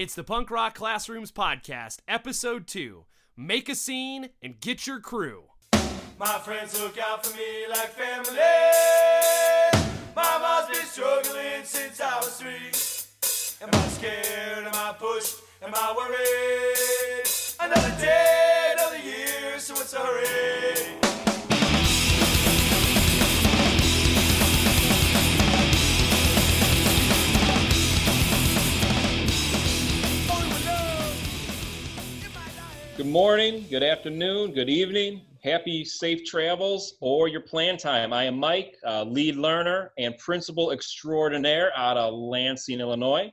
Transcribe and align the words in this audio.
It's 0.00 0.14
the 0.14 0.24
Punk 0.24 0.50
Rock 0.50 0.76
Classrooms 0.76 1.30
Podcast, 1.30 1.98
Episode 2.08 2.66
2 2.66 3.04
Make 3.36 3.68
a 3.68 3.74
Scene 3.74 4.30
and 4.42 4.58
Get 4.58 4.86
Your 4.86 4.98
Crew. 4.98 5.42
My 6.18 6.38
friends 6.42 6.80
look 6.80 6.96
out 6.96 7.26
for 7.26 7.36
me 7.36 7.66
like 7.68 7.90
family. 7.90 8.40
Mama's 10.16 10.70
been 10.74 10.86
struggling 10.86 11.64
since 11.64 12.00
I 12.00 12.16
was 12.16 12.34
three. 12.40 13.62
Am 13.62 13.68
I 13.70 13.88
scared? 13.88 14.66
Am 14.66 14.72
I 14.72 14.94
pushed? 14.98 15.36
Am 15.62 15.72
I 15.74 15.94
worried? 15.94 17.28
Another 17.60 18.00
day, 18.00 18.72
another 18.78 19.00
year, 19.04 19.58
so 19.58 19.74
what's 19.74 19.90
the 19.90 19.98
hurry? 19.98 21.09
Good 33.00 33.08
morning, 33.08 33.64
good 33.70 33.82
afternoon, 33.82 34.52
good 34.52 34.68
evening, 34.68 35.22
happy 35.42 35.86
safe 35.86 36.22
travels 36.26 36.98
or 37.00 37.28
your 37.28 37.40
plan 37.40 37.78
time. 37.78 38.12
I 38.12 38.24
am 38.24 38.38
Mike, 38.38 38.76
uh, 38.86 39.04
lead 39.04 39.36
learner 39.36 39.92
and 39.96 40.18
principal 40.18 40.70
extraordinaire 40.70 41.72
out 41.74 41.96
of 41.96 42.12
Lansing, 42.12 42.78
Illinois. 42.78 43.32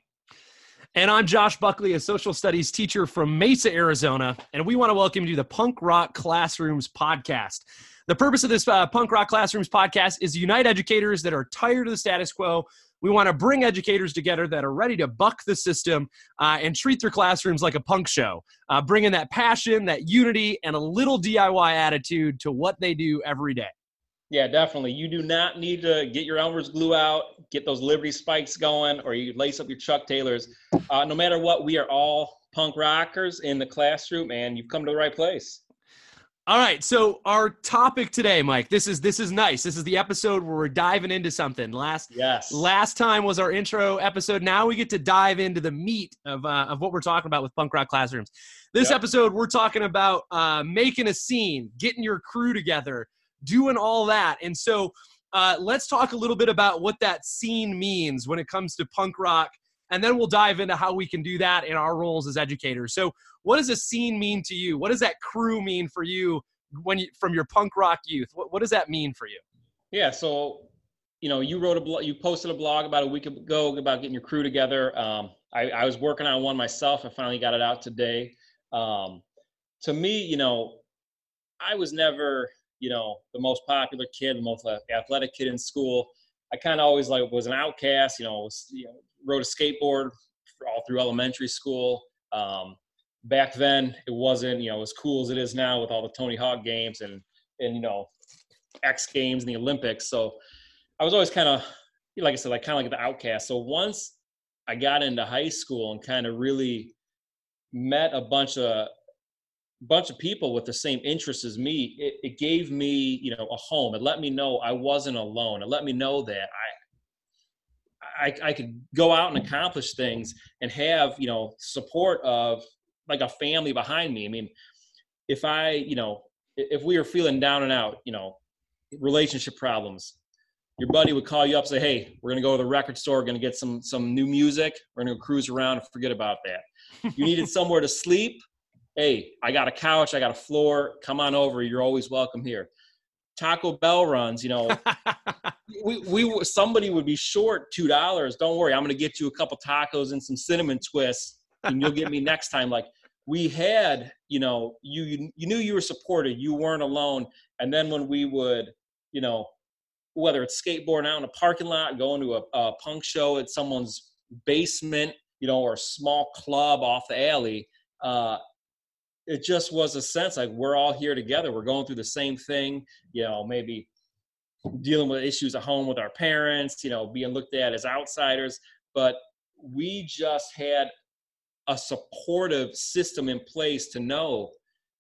And 0.96 1.12
I'm 1.12 1.26
Josh 1.26 1.58
Buckley, 1.58 1.92
a 1.96 2.00
social 2.00 2.34
studies 2.34 2.72
teacher 2.72 3.06
from 3.06 3.38
Mesa, 3.38 3.70
Arizona, 3.70 4.38
and 4.54 4.66
we 4.66 4.78
want 4.78 4.90
to 4.90 4.94
welcome 4.94 5.26
you 5.26 5.32
to 5.32 5.36
the 5.36 5.44
Punk 5.44 5.80
Rock 5.82 6.14
Classrooms 6.14 6.88
podcast. 6.88 7.66
The 8.08 8.16
purpose 8.16 8.46
of 8.46 8.50
this 8.50 8.66
uh, 8.70 8.88
Punk 8.88 9.12
Rock 9.12 9.28
Classrooms 9.28 9.68
podcast 9.68 10.20
is 10.22 10.32
to 10.32 10.40
unite 10.40 10.66
educators 10.66 11.22
that 11.24 11.34
are 11.34 11.44
tired 11.44 11.88
of 11.88 11.92
the 11.92 11.98
status 11.98 12.32
quo. 12.32 12.66
We 13.02 13.10
want 13.10 13.28
to 13.28 13.34
bring 13.34 13.64
educators 13.64 14.14
together 14.14 14.48
that 14.48 14.66
are 14.66 14.74
ready 14.74 14.98
to 14.98 15.08
buck 15.08 15.40
the 15.46 15.56
system 15.56 16.10
uh, 16.40 16.58
and 16.62 16.76
treat 16.76 17.00
their 17.00 17.12
classrooms 17.12 17.62
like 17.62 17.76
a 17.76 17.80
punk 17.80 18.08
show, 18.08 18.44
uh, 18.70 18.82
bringing 18.82 19.12
that 19.12 19.30
passion, 19.32 19.86
that 19.86 20.08
unity, 20.08 20.58
and 20.64 20.76
a 20.76 20.80
little 20.80 21.22
DIY 21.22 21.74
attitude 21.74 22.40
to 22.42 22.52
what 22.52 22.76
they 22.80 22.94
do 22.94 23.22
every 23.26 23.54
day. 23.54 23.68
Yeah, 24.30 24.48
definitely. 24.48 24.92
You 24.92 25.08
do 25.08 25.22
not 25.22 25.58
need 25.58 25.82
to 25.84 26.10
get 26.12 26.26
your 26.26 26.38
Elmer's 26.38 26.70
glue 26.70 26.94
out, 26.94 27.50
get 27.50 27.66
those 27.66 27.82
Liberty 27.82 28.12
spikes 28.12 28.58
going, 28.58 29.00
or 29.02 29.14
you 29.14 29.34
lace 29.38 29.60
up 29.62 29.70
your 29.70 29.78
Chuck 29.78 30.06
Taylors. 30.06 30.50
Uh, 30.90 31.06
no 31.06 31.16
matter 31.16 31.40
what, 31.40 31.64
we 31.64 31.78
are 31.78 31.90
all 31.90 32.38
punk 32.54 32.76
rockers 32.76 33.40
in 33.42 33.58
the 33.58 33.66
classroom, 33.66 34.32
and 34.32 34.58
you've 34.58 34.68
come 34.68 34.84
to 34.84 34.92
the 34.92 34.98
right 34.98 35.16
place. 35.16 35.62
All 36.50 36.60
right, 36.60 36.82
so 36.82 37.20
our 37.26 37.50
topic 37.50 38.10
today, 38.10 38.42
Mike. 38.42 38.70
This 38.70 38.88
is 38.88 39.02
this 39.02 39.20
is 39.20 39.34
nice. 39.34 39.64
This 39.64 39.76
is 39.76 39.84
the 39.84 39.98
episode 39.98 40.44
where 40.44 40.56
we're 40.56 40.70
diving 40.70 41.12
into 41.12 41.30
something. 41.30 41.74
Last 41.74 42.10
Yes. 42.16 42.54
last 42.54 42.96
time 42.96 43.26
was 43.26 43.38
our 43.38 43.52
intro 43.52 43.98
episode. 43.98 44.42
Now 44.42 44.66
we 44.66 44.78
get 44.78 44.90
to 44.92 44.98
dive 45.00 45.42
into 45.42 45.60
the 45.60 45.72
meat 45.72 46.16
of 46.26 46.46
uh, 46.46 46.68
of 46.70 46.80
what 46.80 46.94
we're 46.94 47.02
talking 47.02 47.28
about 47.28 47.44
with 47.44 47.54
punk 47.56 47.74
rock 47.74 47.90
classrooms. 47.90 48.32
This 48.74 48.90
Yep. 48.92 48.96
episode, 49.00 49.34
we're 49.34 49.48
talking 49.48 49.84
about 49.84 50.24
uh, 50.32 50.64
making 50.64 51.08
a 51.10 51.14
scene, 51.14 51.70
getting 51.80 52.02
your 52.02 52.22
crew 52.22 52.54
together, 52.54 53.08
doing 53.44 53.76
all 53.76 54.06
that. 54.06 54.38
And 54.42 54.56
so, 54.56 54.94
uh, 55.34 55.58
let's 55.60 55.86
talk 55.86 56.14
a 56.14 56.18
little 56.18 56.38
bit 56.38 56.48
about 56.48 56.80
what 56.82 56.96
that 57.02 57.26
scene 57.26 57.78
means 57.78 58.26
when 58.26 58.40
it 58.40 58.48
comes 58.48 58.74
to 58.78 58.86
punk 58.96 59.20
rock, 59.20 59.52
and 59.90 60.04
then 60.04 60.18
we'll 60.18 60.28
dive 60.28 60.60
into 60.60 60.76
how 60.76 60.94
we 60.94 61.08
can 61.08 61.22
do 61.24 61.38
that 61.38 61.66
in 61.66 61.76
our 61.76 61.96
roles 61.96 62.28
as 62.28 62.38
educators. 62.38 62.94
So, 62.94 63.14
what 63.44 63.58
does 63.58 63.70
a 63.70 63.76
scene 63.76 64.20
mean 64.20 64.44
to 64.44 64.56
you? 64.56 64.78
What 64.78 64.90
does 64.90 65.00
that 65.00 65.20
crew 65.22 65.62
mean 65.62 65.88
for 65.88 66.04
you 66.04 66.42
when 66.84 67.00
you 67.00 67.08
from 67.20 67.34
your 67.34 67.46
punk 67.46 67.76
rock 67.78 68.00
youth? 68.06 68.30
What, 68.34 68.52
what 68.52 68.60
does 68.60 68.70
that 68.72 68.90
mean 68.90 69.14
for 69.14 69.28
you? 69.28 69.40
Yeah, 69.92 70.12
so 70.12 70.68
you 71.22 71.30
know, 71.30 71.42
you 71.42 71.60
wrote 71.60 71.78
a 71.78 71.82
blog, 71.82 72.04
you 72.04 72.14
posted 72.14 72.52
a 72.52 72.54
blog 72.54 72.86
about 72.86 73.04
a 73.04 73.08
week 73.08 73.26
ago 73.26 73.76
about 73.76 74.02
getting 74.02 74.14
your 74.14 74.22
crew 74.22 74.44
together. 74.44 74.98
Um, 74.98 75.32
I, 75.54 75.70
I 75.72 75.86
was 75.86 75.98
working 75.98 76.28
on 76.28 76.44
one 76.44 76.56
myself. 76.56 77.06
I 77.06 77.10
finally 77.10 77.40
got 77.40 77.54
it 77.54 77.62
out 77.62 77.82
today. 77.82 78.34
Um, 78.72 79.24
to 79.84 79.94
me, 79.94 80.24
you 80.24 80.38
know, 80.38 80.80
I 81.60 81.76
was 81.76 81.92
never, 81.92 82.50
you 82.80 82.90
know, 82.90 83.18
the 83.34 83.40
most 83.40 83.64
popular 83.68 84.06
kid, 84.18 84.38
the 84.38 84.42
most 84.42 84.68
athletic 84.94 85.34
kid 85.34 85.48
in 85.48 85.58
school. 85.58 86.08
I 86.54 86.58
kind 86.58 86.80
of 86.80 86.86
always 86.86 87.10
like 87.10 87.32
was 87.32 87.48
an 87.48 87.54
outcast. 87.54 88.20
You 88.20 88.26
know, 88.26 88.42
was 88.42 88.68
you 88.70 88.86
know, 88.86 88.94
rode 89.28 89.44
a 89.44 89.46
skateboard 89.46 90.10
all 90.68 90.84
through 90.88 91.00
elementary 91.00 91.48
school. 91.48 92.02
Um, 92.32 92.76
back 93.26 93.54
then, 93.54 93.96
it 94.08 94.14
wasn't 94.14 94.62
you 94.62 94.72
know 94.72 94.82
as 94.82 94.94
cool 94.94 95.24
as 95.24 95.30
it 95.30 95.38
is 95.38 95.54
now 95.54 95.82
with 95.82 95.92
all 95.92 96.02
the 96.02 96.14
Tony 96.18 96.36
Hawk 96.36 96.64
games 96.64 97.02
and 97.02 97.22
and 97.60 97.76
you 97.76 97.82
know 97.82 98.08
X 98.84 99.08
Games 99.08 99.44
and 99.44 99.50
the 99.50 99.58
Olympics. 99.58 100.10
So 100.10 100.34
I 101.00 101.04
was 101.04 101.14
always 101.14 101.30
kind 101.30 101.48
of, 101.48 101.64
like 102.18 102.34
I 102.34 102.36
said, 102.36 102.50
like 102.50 102.64
kind 102.64 102.78
of 102.78 102.84
like 102.84 102.92
the 102.92 103.04
outcast. 103.04 103.48
So 103.48 103.58
once 103.58 104.16
I 104.68 104.76
got 104.76 105.04
into 105.04 105.26
high 105.26 105.50
school 105.50 105.92
and 105.92 106.02
kind 106.02 106.26
of 106.26 106.38
really 106.38 106.94
met 107.74 108.14
a 108.14 108.22
bunch 108.22 108.58
of 108.58 108.88
bunch 109.82 110.10
of 110.10 110.18
people 110.18 110.56
with 110.56 110.66
the 110.66 110.74
same 110.74 111.00
interests 111.04 111.46
as 111.46 111.60
me, 111.60 111.96
it, 112.00 112.16
it 112.24 112.40
gave 112.40 112.72
me, 112.72 113.20
you 113.22 113.30
know, 113.36 113.48
a 113.52 113.56
home. 113.58 113.94
It 113.94 114.02
let 114.02 114.20
me 114.20 114.32
know 114.32 114.58
I 114.58 114.72
wasn't 114.72 115.18
alone. 115.18 115.62
It 115.62 115.68
let 115.68 115.84
me 115.84 115.94
know 115.94 116.24
that 116.24 116.36
I, 116.36 116.68
I, 118.20 118.34
I 118.44 118.54
could 118.54 118.82
go 118.96 119.12
out 119.12 119.36
and 119.36 119.46
accomplish 119.46 119.94
things 119.94 120.34
and 120.62 120.72
have, 120.72 121.16
you 121.18 121.28
know, 121.28 121.54
support 121.60 122.22
of 122.24 122.64
like 123.08 123.22
a 123.22 123.30
family 123.30 123.74
behind 123.74 124.14
me. 124.14 124.26
I 124.26 124.30
mean, 124.30 124.50
if 125.28 125.46
I, 125.46 125.72
you 125.72 125.96
know, 125.96 126.24
if 126.56 126.84
we 126.84 126.98
were 126.98 127.04
feeling 127.04 127.40
down 127.40 127.64
and 127.64 127.72
out, 127.72 127.98
you 128.06 128.12
know, 128.12 128.38
relationship 129.00 129.56
problems, 129.58 130.16
your 130.80 130.90
buddy 130.90 131.12
would 131.12 131.26
call 131.26 131.46
you 131.46 131.58
up 131.58 131.66
say, 131.66 131.80
"Hey, 131.80 132.20
we're 132.22 132.32
gonna 132.32 132.42
go 132.42 132.56
to 132.56 132.62
the 132.62 132.70
record 132.70 132.98
store. 132.98 133.24
Gonna 133.24 133.40
get 133.40 133.56
some 133.56 133.82
some 133.82 134.14
new 134.14 134.28
music. 134.28 134.78
We're 134.96 135.04
gonna 135.04 135.16
go 135.16 135.22
cruise 135.22 135.50
around 135.50 135.80
and 135.80 135.88
forget 135.92 136.12
about 136.12 136.38
that." 136.46 136.62
You 137.16 137.26
needed 137.26 137.48
somewhere 137.48 137.82
to 137.82 137.88
sleep. 137.88 138.42
Hey, 138.96 139.32
I 139.44 139.52
got 139.52 139.68
a 139.68 139.72
couch. 139.72 140.14
I 140.14 140.20
got 140.20 140.32
a 140.32 140.36
floor. 140.36 140.96
Come 141.04 141.20
on 141.20 141.34
over. 141.34 141.64
You're 141.64 141.82
always 141.82 142.10
welcome 142.12 142.44
here. 142.44 142.70
Taco 143.38 143.74
Bell 143.74 144.06
runs. 144.06 144.44
You 144.44 144.50
know, 144.50 144.70
we 145.84 146.00
we 146.00 146.44
somebody 146.44 146.90
would 146.90 147.06
be 147.06 147.16
short 147.16 147.72
two 147.72 147.88
dollars. 147.88 148.36
Don't 148.36 148.58
worry, 148.58 148.74
I'm 148.74 148.84
gonna 148.84 148.94
get 148.94 149.20
you 149.20 149.28
a 149.28 149.32
couple 149.32 149.58
tacos 149.66 150.12
and 150.12 150.22
some 150.22 150.36
cinnamon 150.36 150.80
twists, 150.80 151.40
and 151.64 151.82
you'll 151.82 151.92
get 151.92 152.10
me 152.10 152.20
next 152.34 152.50
time. 152.50 152.70
Like 152.70 152.86
we 153.26 153.48
had, 153.48 154.12
you 154.30 154.40
know, 154.40 154.76
you 154.82 155.04
you, 155.04 155.32
you 155.36 155.48
knew 155.48 155.58
you 155.58 155.74
were 155.74 155.82
supported. 155.82 156.40
You 156.40 156.54
weren't 156.54 156.82
alone. 156.82 157.26
And 157.60 157.74
then 157.74 157.90
when 157.90 158.08
we 158.08 158.26
would, 158.26 158.72
you 159.12 159.22
know, 159.22 159.46
whether 160.14 160.42
it's 160.42 160.62
skateboarding 160.62 161.08
out 161.08 161.20
in 161.20 161.24
a 161.24 161.30
parking 161.30 161.68
lot, 161.68 161.98
going 161.98 162.22
to 162.22 162.36
a, 162.36 162.42
a 162.54 162.72
punk 162.84 163.04
show 163.04 163.38
at 163.38 163.50
someone's 163.50 164.14
basement, 164.46 165.14
you 165.40 165.48
know, 165.48 165.60
or 165.60 165.74
a 165.74 165.78
small 165.78 166.32
club 166.36 166.82
off 166.82 167.04
the 167.10 167.30
alley, 167.30 167.68
uh, 168.04 168.38
it 169.28 169.44
just 169.44 169.74
was 169.74 169.96
a 169.96 170.02
sense 170.02 170.38
like 170.38 170.50
we're 170.50 170.76
all 170.76 170.94
here 170.94 171.14
together. 171.14 171.52
We're 171.52 171.64
going 171.64 171.86
through 171.86 171.96
the 171.96 172.04
same 172.04 172.38
thing, 172.38 172.86
you 173.12 173.24
know, 173.24 173.46
maybe 173.46 173.88
dealing 174.82 175.10
with 175.10 175.24
issues 175.24 175.54
at 175.54 175.64
home 175.64 175.86
with 175.86 176.00
our 176.00 176.10
parents, 176.10 176.84
you 176.84 176.90
know, 176.90 177.08
being 177.08 177.30
looked 177.30 177.54
at 177.54 177.74
as 177.74 177.86
outsiders. 177.86 178.60
But 178.96 179.16
we 179.62 180.06
just 180.08 180.56
had 180.56 180.88
a 181.68 181.78
supportive 181.78 182.74
system 182.74 183.28
in 183.28 183.42
place 183.48 183.90
to 183.90 184.00
know, 184.00 184.52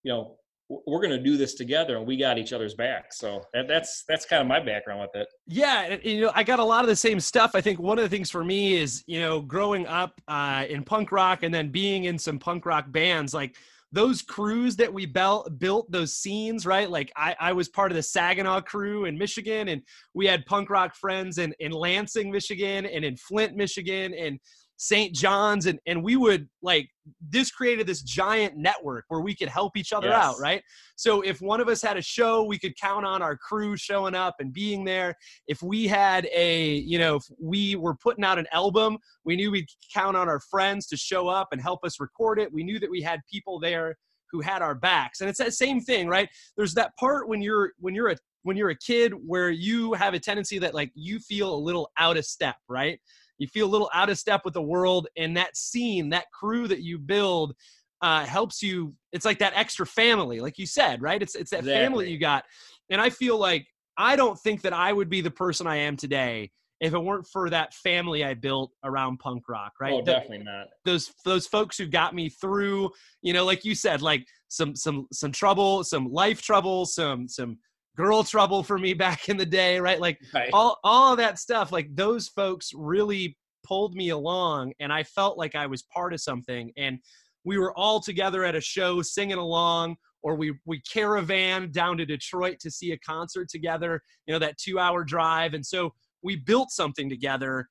you 0.04 0.12
know, 0.12 0.36
we're 0.70 1.00
going 1.00 1.12
to 1.12 1.24
do 1.24 1.38
this 1.38 1.54
together 1.54 1.96
and 1.96 2.06
we 2.06 2.18
got 2.18 2.38
each 2.38 2.52
other's 2.52 2.74
back. 2.74 3.14
So 3.14 3.42
that, 3.54 3.70
that's 3.70 4.04
that's 4.10 4.26
kind 4.26 4.42
of 4.42 4.48
my 4.48 4.60
background 4.60 5.00
with 5.00 5.22
it. 5.22 5.30
Yeah, 5.48 5.96
you 6.04 6.20
know, 6.22 6.32
I 6.36 6.44
got 6.44 6.60
a 6.60 6.64
lot 6.64 6.84
of 6.84 6.90
the 6.90 6.96
same 6.96 7.22
stuff. 7.22 7.52
I 7.54 7.62
think 7.62 7.80
one 7.80 7.98
of 7.98 8.04
the 8.04 8.10
things 8.10 8.30
for 8.30 8.44
me 8.44 8.76
is, 8.76 9.02
you 9.08 9.22
know, 9.22 9.40
growing 9.40 9.88
up 9.88 10.20
uh, 10.28 10.66
in 10.68 10.84
punk 10.84 11.14
rock 11.14 11.44
and 11.44 11.54
then 11.54 11.70
being 11.70 12.04
in 12.04 12.20
some 12.20 12.38
punk 12.38 12.66
rock 12.66 12.92
bands, 12.92 13.34
like 13.34 13.56
those 13.92 14.22
crews 14.22 14.76
that 14.76 14.94
we 14.94 15.06
bel- 15.06 15.48
built, 15.58 15.90
those 15.92 16.16
scenes, 16.16 16.66
right? 16.66 16.90
Like 16.90 17.12
I, 17.16 17.36
I 17.40 17.54
was 17.54 17.70
part 17.70 17.92
of 17.92 17.96
the 17.96 18.04
Saginaw 18.04 18.62
crew 18.62 19.06
in 19.06 19.18
Michigan, 19.18 19.70
and 19.70 19.82
we 20.14 20.26
had 20.26 20.46
punk 20.46 20.70
rock 20.70 20.96
friends 20.96 21.38
in, 21.38 21.54
in 21.60 21.72
Lansing, 21.72 22.30
Michigan, 22.32 22.86
and 22.86 23.06
in 23.06 23.16
Flint, 23.16 23.56
Michigan, 23.56 24.14
and 24.14 24.40
St. 24.78 25.14
John's, 25.14 25.66
and 25.66 25.80
and 25.88 26.04
we 26.04 26.16
would 26.16 26.48
like 26.62 26.90
this 27.30 27.50
created 27.52 27.88
this 27.88 28.02
giant 28.04 28.56
network 28.58 29.06
where 29.08 29.22
we 29.22 29.36
could 29.36 29.50
help 29.50 29.76
each 29.76 29.92
other 29.92 30.10
Yes. 30.10 30.24
out, 30.24 30.40
right? 30.40 30.62
So 30.96 31.22
if 31.22 31.42
one 31.42 31.60
of 31.60 31.68
us 31.68 31.82
had 31.82 31.98
a 31.98 32.02
show, 32.02 32.44
we 32.44 32.60
could 32.60 32.78
count 32.78 33.06
on 33.06 33.22
our 33.22 33.36
crew 33.36 33.76
showing 33.76 34.14
up 34.14 34.36
and 34.40 34.54
being 34.54 34.84
there. 34.86 35.16
If 35.48 35.62
we 35.64 35.88
had 35.88 36.28
a, 36.34 36.76
you 36.76 37.00
know, 37.00 37.16
if 37.16 37.24
we 37.42 37.76
were 37.76 37.96
putting 37.96 38.24
out 38.24 38.38
an 38.38 38.48
album, 38.52 38.98
we 39.26 39.36
knew 39.36 39.52
we'd 39.52 39.70
count 39.94 40.16
on 40.16 40.30
our 40.30 40.40
friends 40.40 40.86
to 40.88 40.98
show 40.98 41.28
up 41.28 41.50
and 41.52 41.62
help 41.62 41.84
us 41.84 42.00
record 42.00 42.40
it. 42.40 42.52
We 42.54 42.64
knew 42.64 42.80
that 42.80 42.92
we 42.92 43.02
had 43.02 43.22
people 43.32 43.60
there 43.60 43.96
who 44.32 44.42
had 44.42 44.62
our 44.62 44.76
backs. 44.76 45.22
And 45.22 45.30
it's 45.30 45.40
that 45.40 45.54
same 45.54 45.80
thing, 45.82 46.08
right? 46.08 46.30
There's 46.56 46.74
that 46.76 46.96
part 46.98 47.28
when 47.28 47.42
you're 47.42 47.72
when 47.80 47.96
you're 47.96 48.10
a 48.10 48.18
when 48.44 48.58
you're 48.58 48.70
a 48.70 48.78
kid 48.78 49.14
where 49.26 49.50
you 49.50 49.94
have 49.94 50.14
a 50.14 50.20
tendency 50.20 50.60
that 50.60 50.74
like 50.74 50.92
you 50.94 51.20
feel 51.20 51.54
a 51.54 51.58
little 51.58 51.90
out 51.98 52.18
of 52.18 52.26
step, 52.26 52.58
right? 52.70 53.00
You 53.38 53.48
feel 53.48 53.68
a 53.68 53.70
little 53.70 53.90
out 53.94 54.10
of 54.10 54.18
step 54.18 54.42
with 54.46 54.54
the 54.54 54.62
world, 54.62 55.08
and 55.18 55.36
that 55.38 55.58
scene, 55.58 56.10
that 56.10 56.26
crew 56.32 56.68
that 56.68 56.82
you 56.82 56.98
build, 56.98 57.54
uh, 58.02 58.26
helps 58.26 58.62
you. 58.62 58.94
It's 59.12 59.26
like 59.26 59.40
that 59.40 59.54
extra 59.56 59.86
family, 59.86 60.40
like 60.40 60.58
you 60.58 60.66
said, 60.66 61.02
right? 61.02 61.22
It's 61.22 61.36
it's 61.36 61.52
that 61.52 61.66
family 61.66 62.10
you 62.10 62.20
got, 62.20 62.46
and 62.90 63.02
I 63.02 63.10
feel 63.10 63.38
like 63.38 63.66
I 63.98 64.16
don't 64.16 64.38
think 64.40 64.62
that 64.62 64.74
I 64.74 64.94
would 64.94 65.10
be 65.10 65.22
the 65.22 65.32
person 65.32 65.68
I 65.68 65.78
am 65.78 65.98
today 65.98 66.52
if 66.80 66.94
it 66.94 67.00
weren't 67.00 67.28
for 67.28 67.50
that 67.50 67.74
family 67.74 68.24
I 68.24 68.36
built 68.36 68.72
around 68.84 69.18
punk 69.18 69.44
rock, 69.50 69.74
right? 69.82 69.94
Oh, 69.94 70.02
definitely 70.02 70.44
not. 70.44 70.68
those 70.86 71.12
those 71.26 71.48
folks 71.48 71.78
who 71.78 71.88
got 71.88 72.14
me 72.14 72.30
through, 72.30 72.92
you 73.22 73.34
know, 73.34 73.46
like 73.46 73.66
you 73.66 73.74
said, 73.76 74.02
like 74.02 74.26
some 74.48 74.76
some 74.76 75.08
some 75.12 75.32
trouble, 75.32 75.84
some 75.84 76.12
life 76.12 76.42
trouble, 76.42 76.86
some 76.86 77.28
some 77.28 77.58
girl 77.98 78.24
trouble 78.24 78.64
for 78.64 78.78
me 78.78 78.94
back 78.94 79.28
in 79.28 79.36
the 79.36 79.46
day, 79.46 79.80
right? 79.80 80.00
Like 80.00 80.20
Right. 80.34 80.50
all 80.54 80.78
all 80.84 81.12
of 81.12 81.18
that 81.18 81.40
stuff 81.40 81.72
like 81.72 81.94
those 81.96 82.28
folks 82.30 82.72
really 82.74 83.36
pulled 83.66 83.96
me 83.96 84.10
along 84.10 84.72
and 84.80 84.94
i 84.94 85.04
felt 85.04 85.38
like 85.38 85.54
i 85.54 85.66
was 85.66 85.84
part 85.94 86.14
of 86.14 86.22
something 86.22 86.72
and 86.78 87.00
we 87.44 87.58
were 87.58 87.78
all 87.78 88.00
together 88.00 88.46
at 88.46 88.56
a 88.56 88.62
show 88.62 89.02
singing 89.02 89.38
along 89.38 89.96
or 90.24 90.36
we 90.36 90.54
we 90.66 90.82
caravan 90.82 91.70
down 91.72 91.98
to 91.98 92.06
detroit 92.06 92.58
to 92.60 92.72
see 92.72 92.92
a 92.94 93.00
concert 93.00 93.50
together 93.50 94.02
you 94.26 94.34
know 94.34 94.40
that 94.40 94.58
two 94.58 94.80
hour 94.80 95.04
drive 95.04 95.54
and 95.54 95.66
so 95.66 95.94
we 96.24 96.36
built 96.36 96.72
something 96.72 97.10
together 97.10 97.68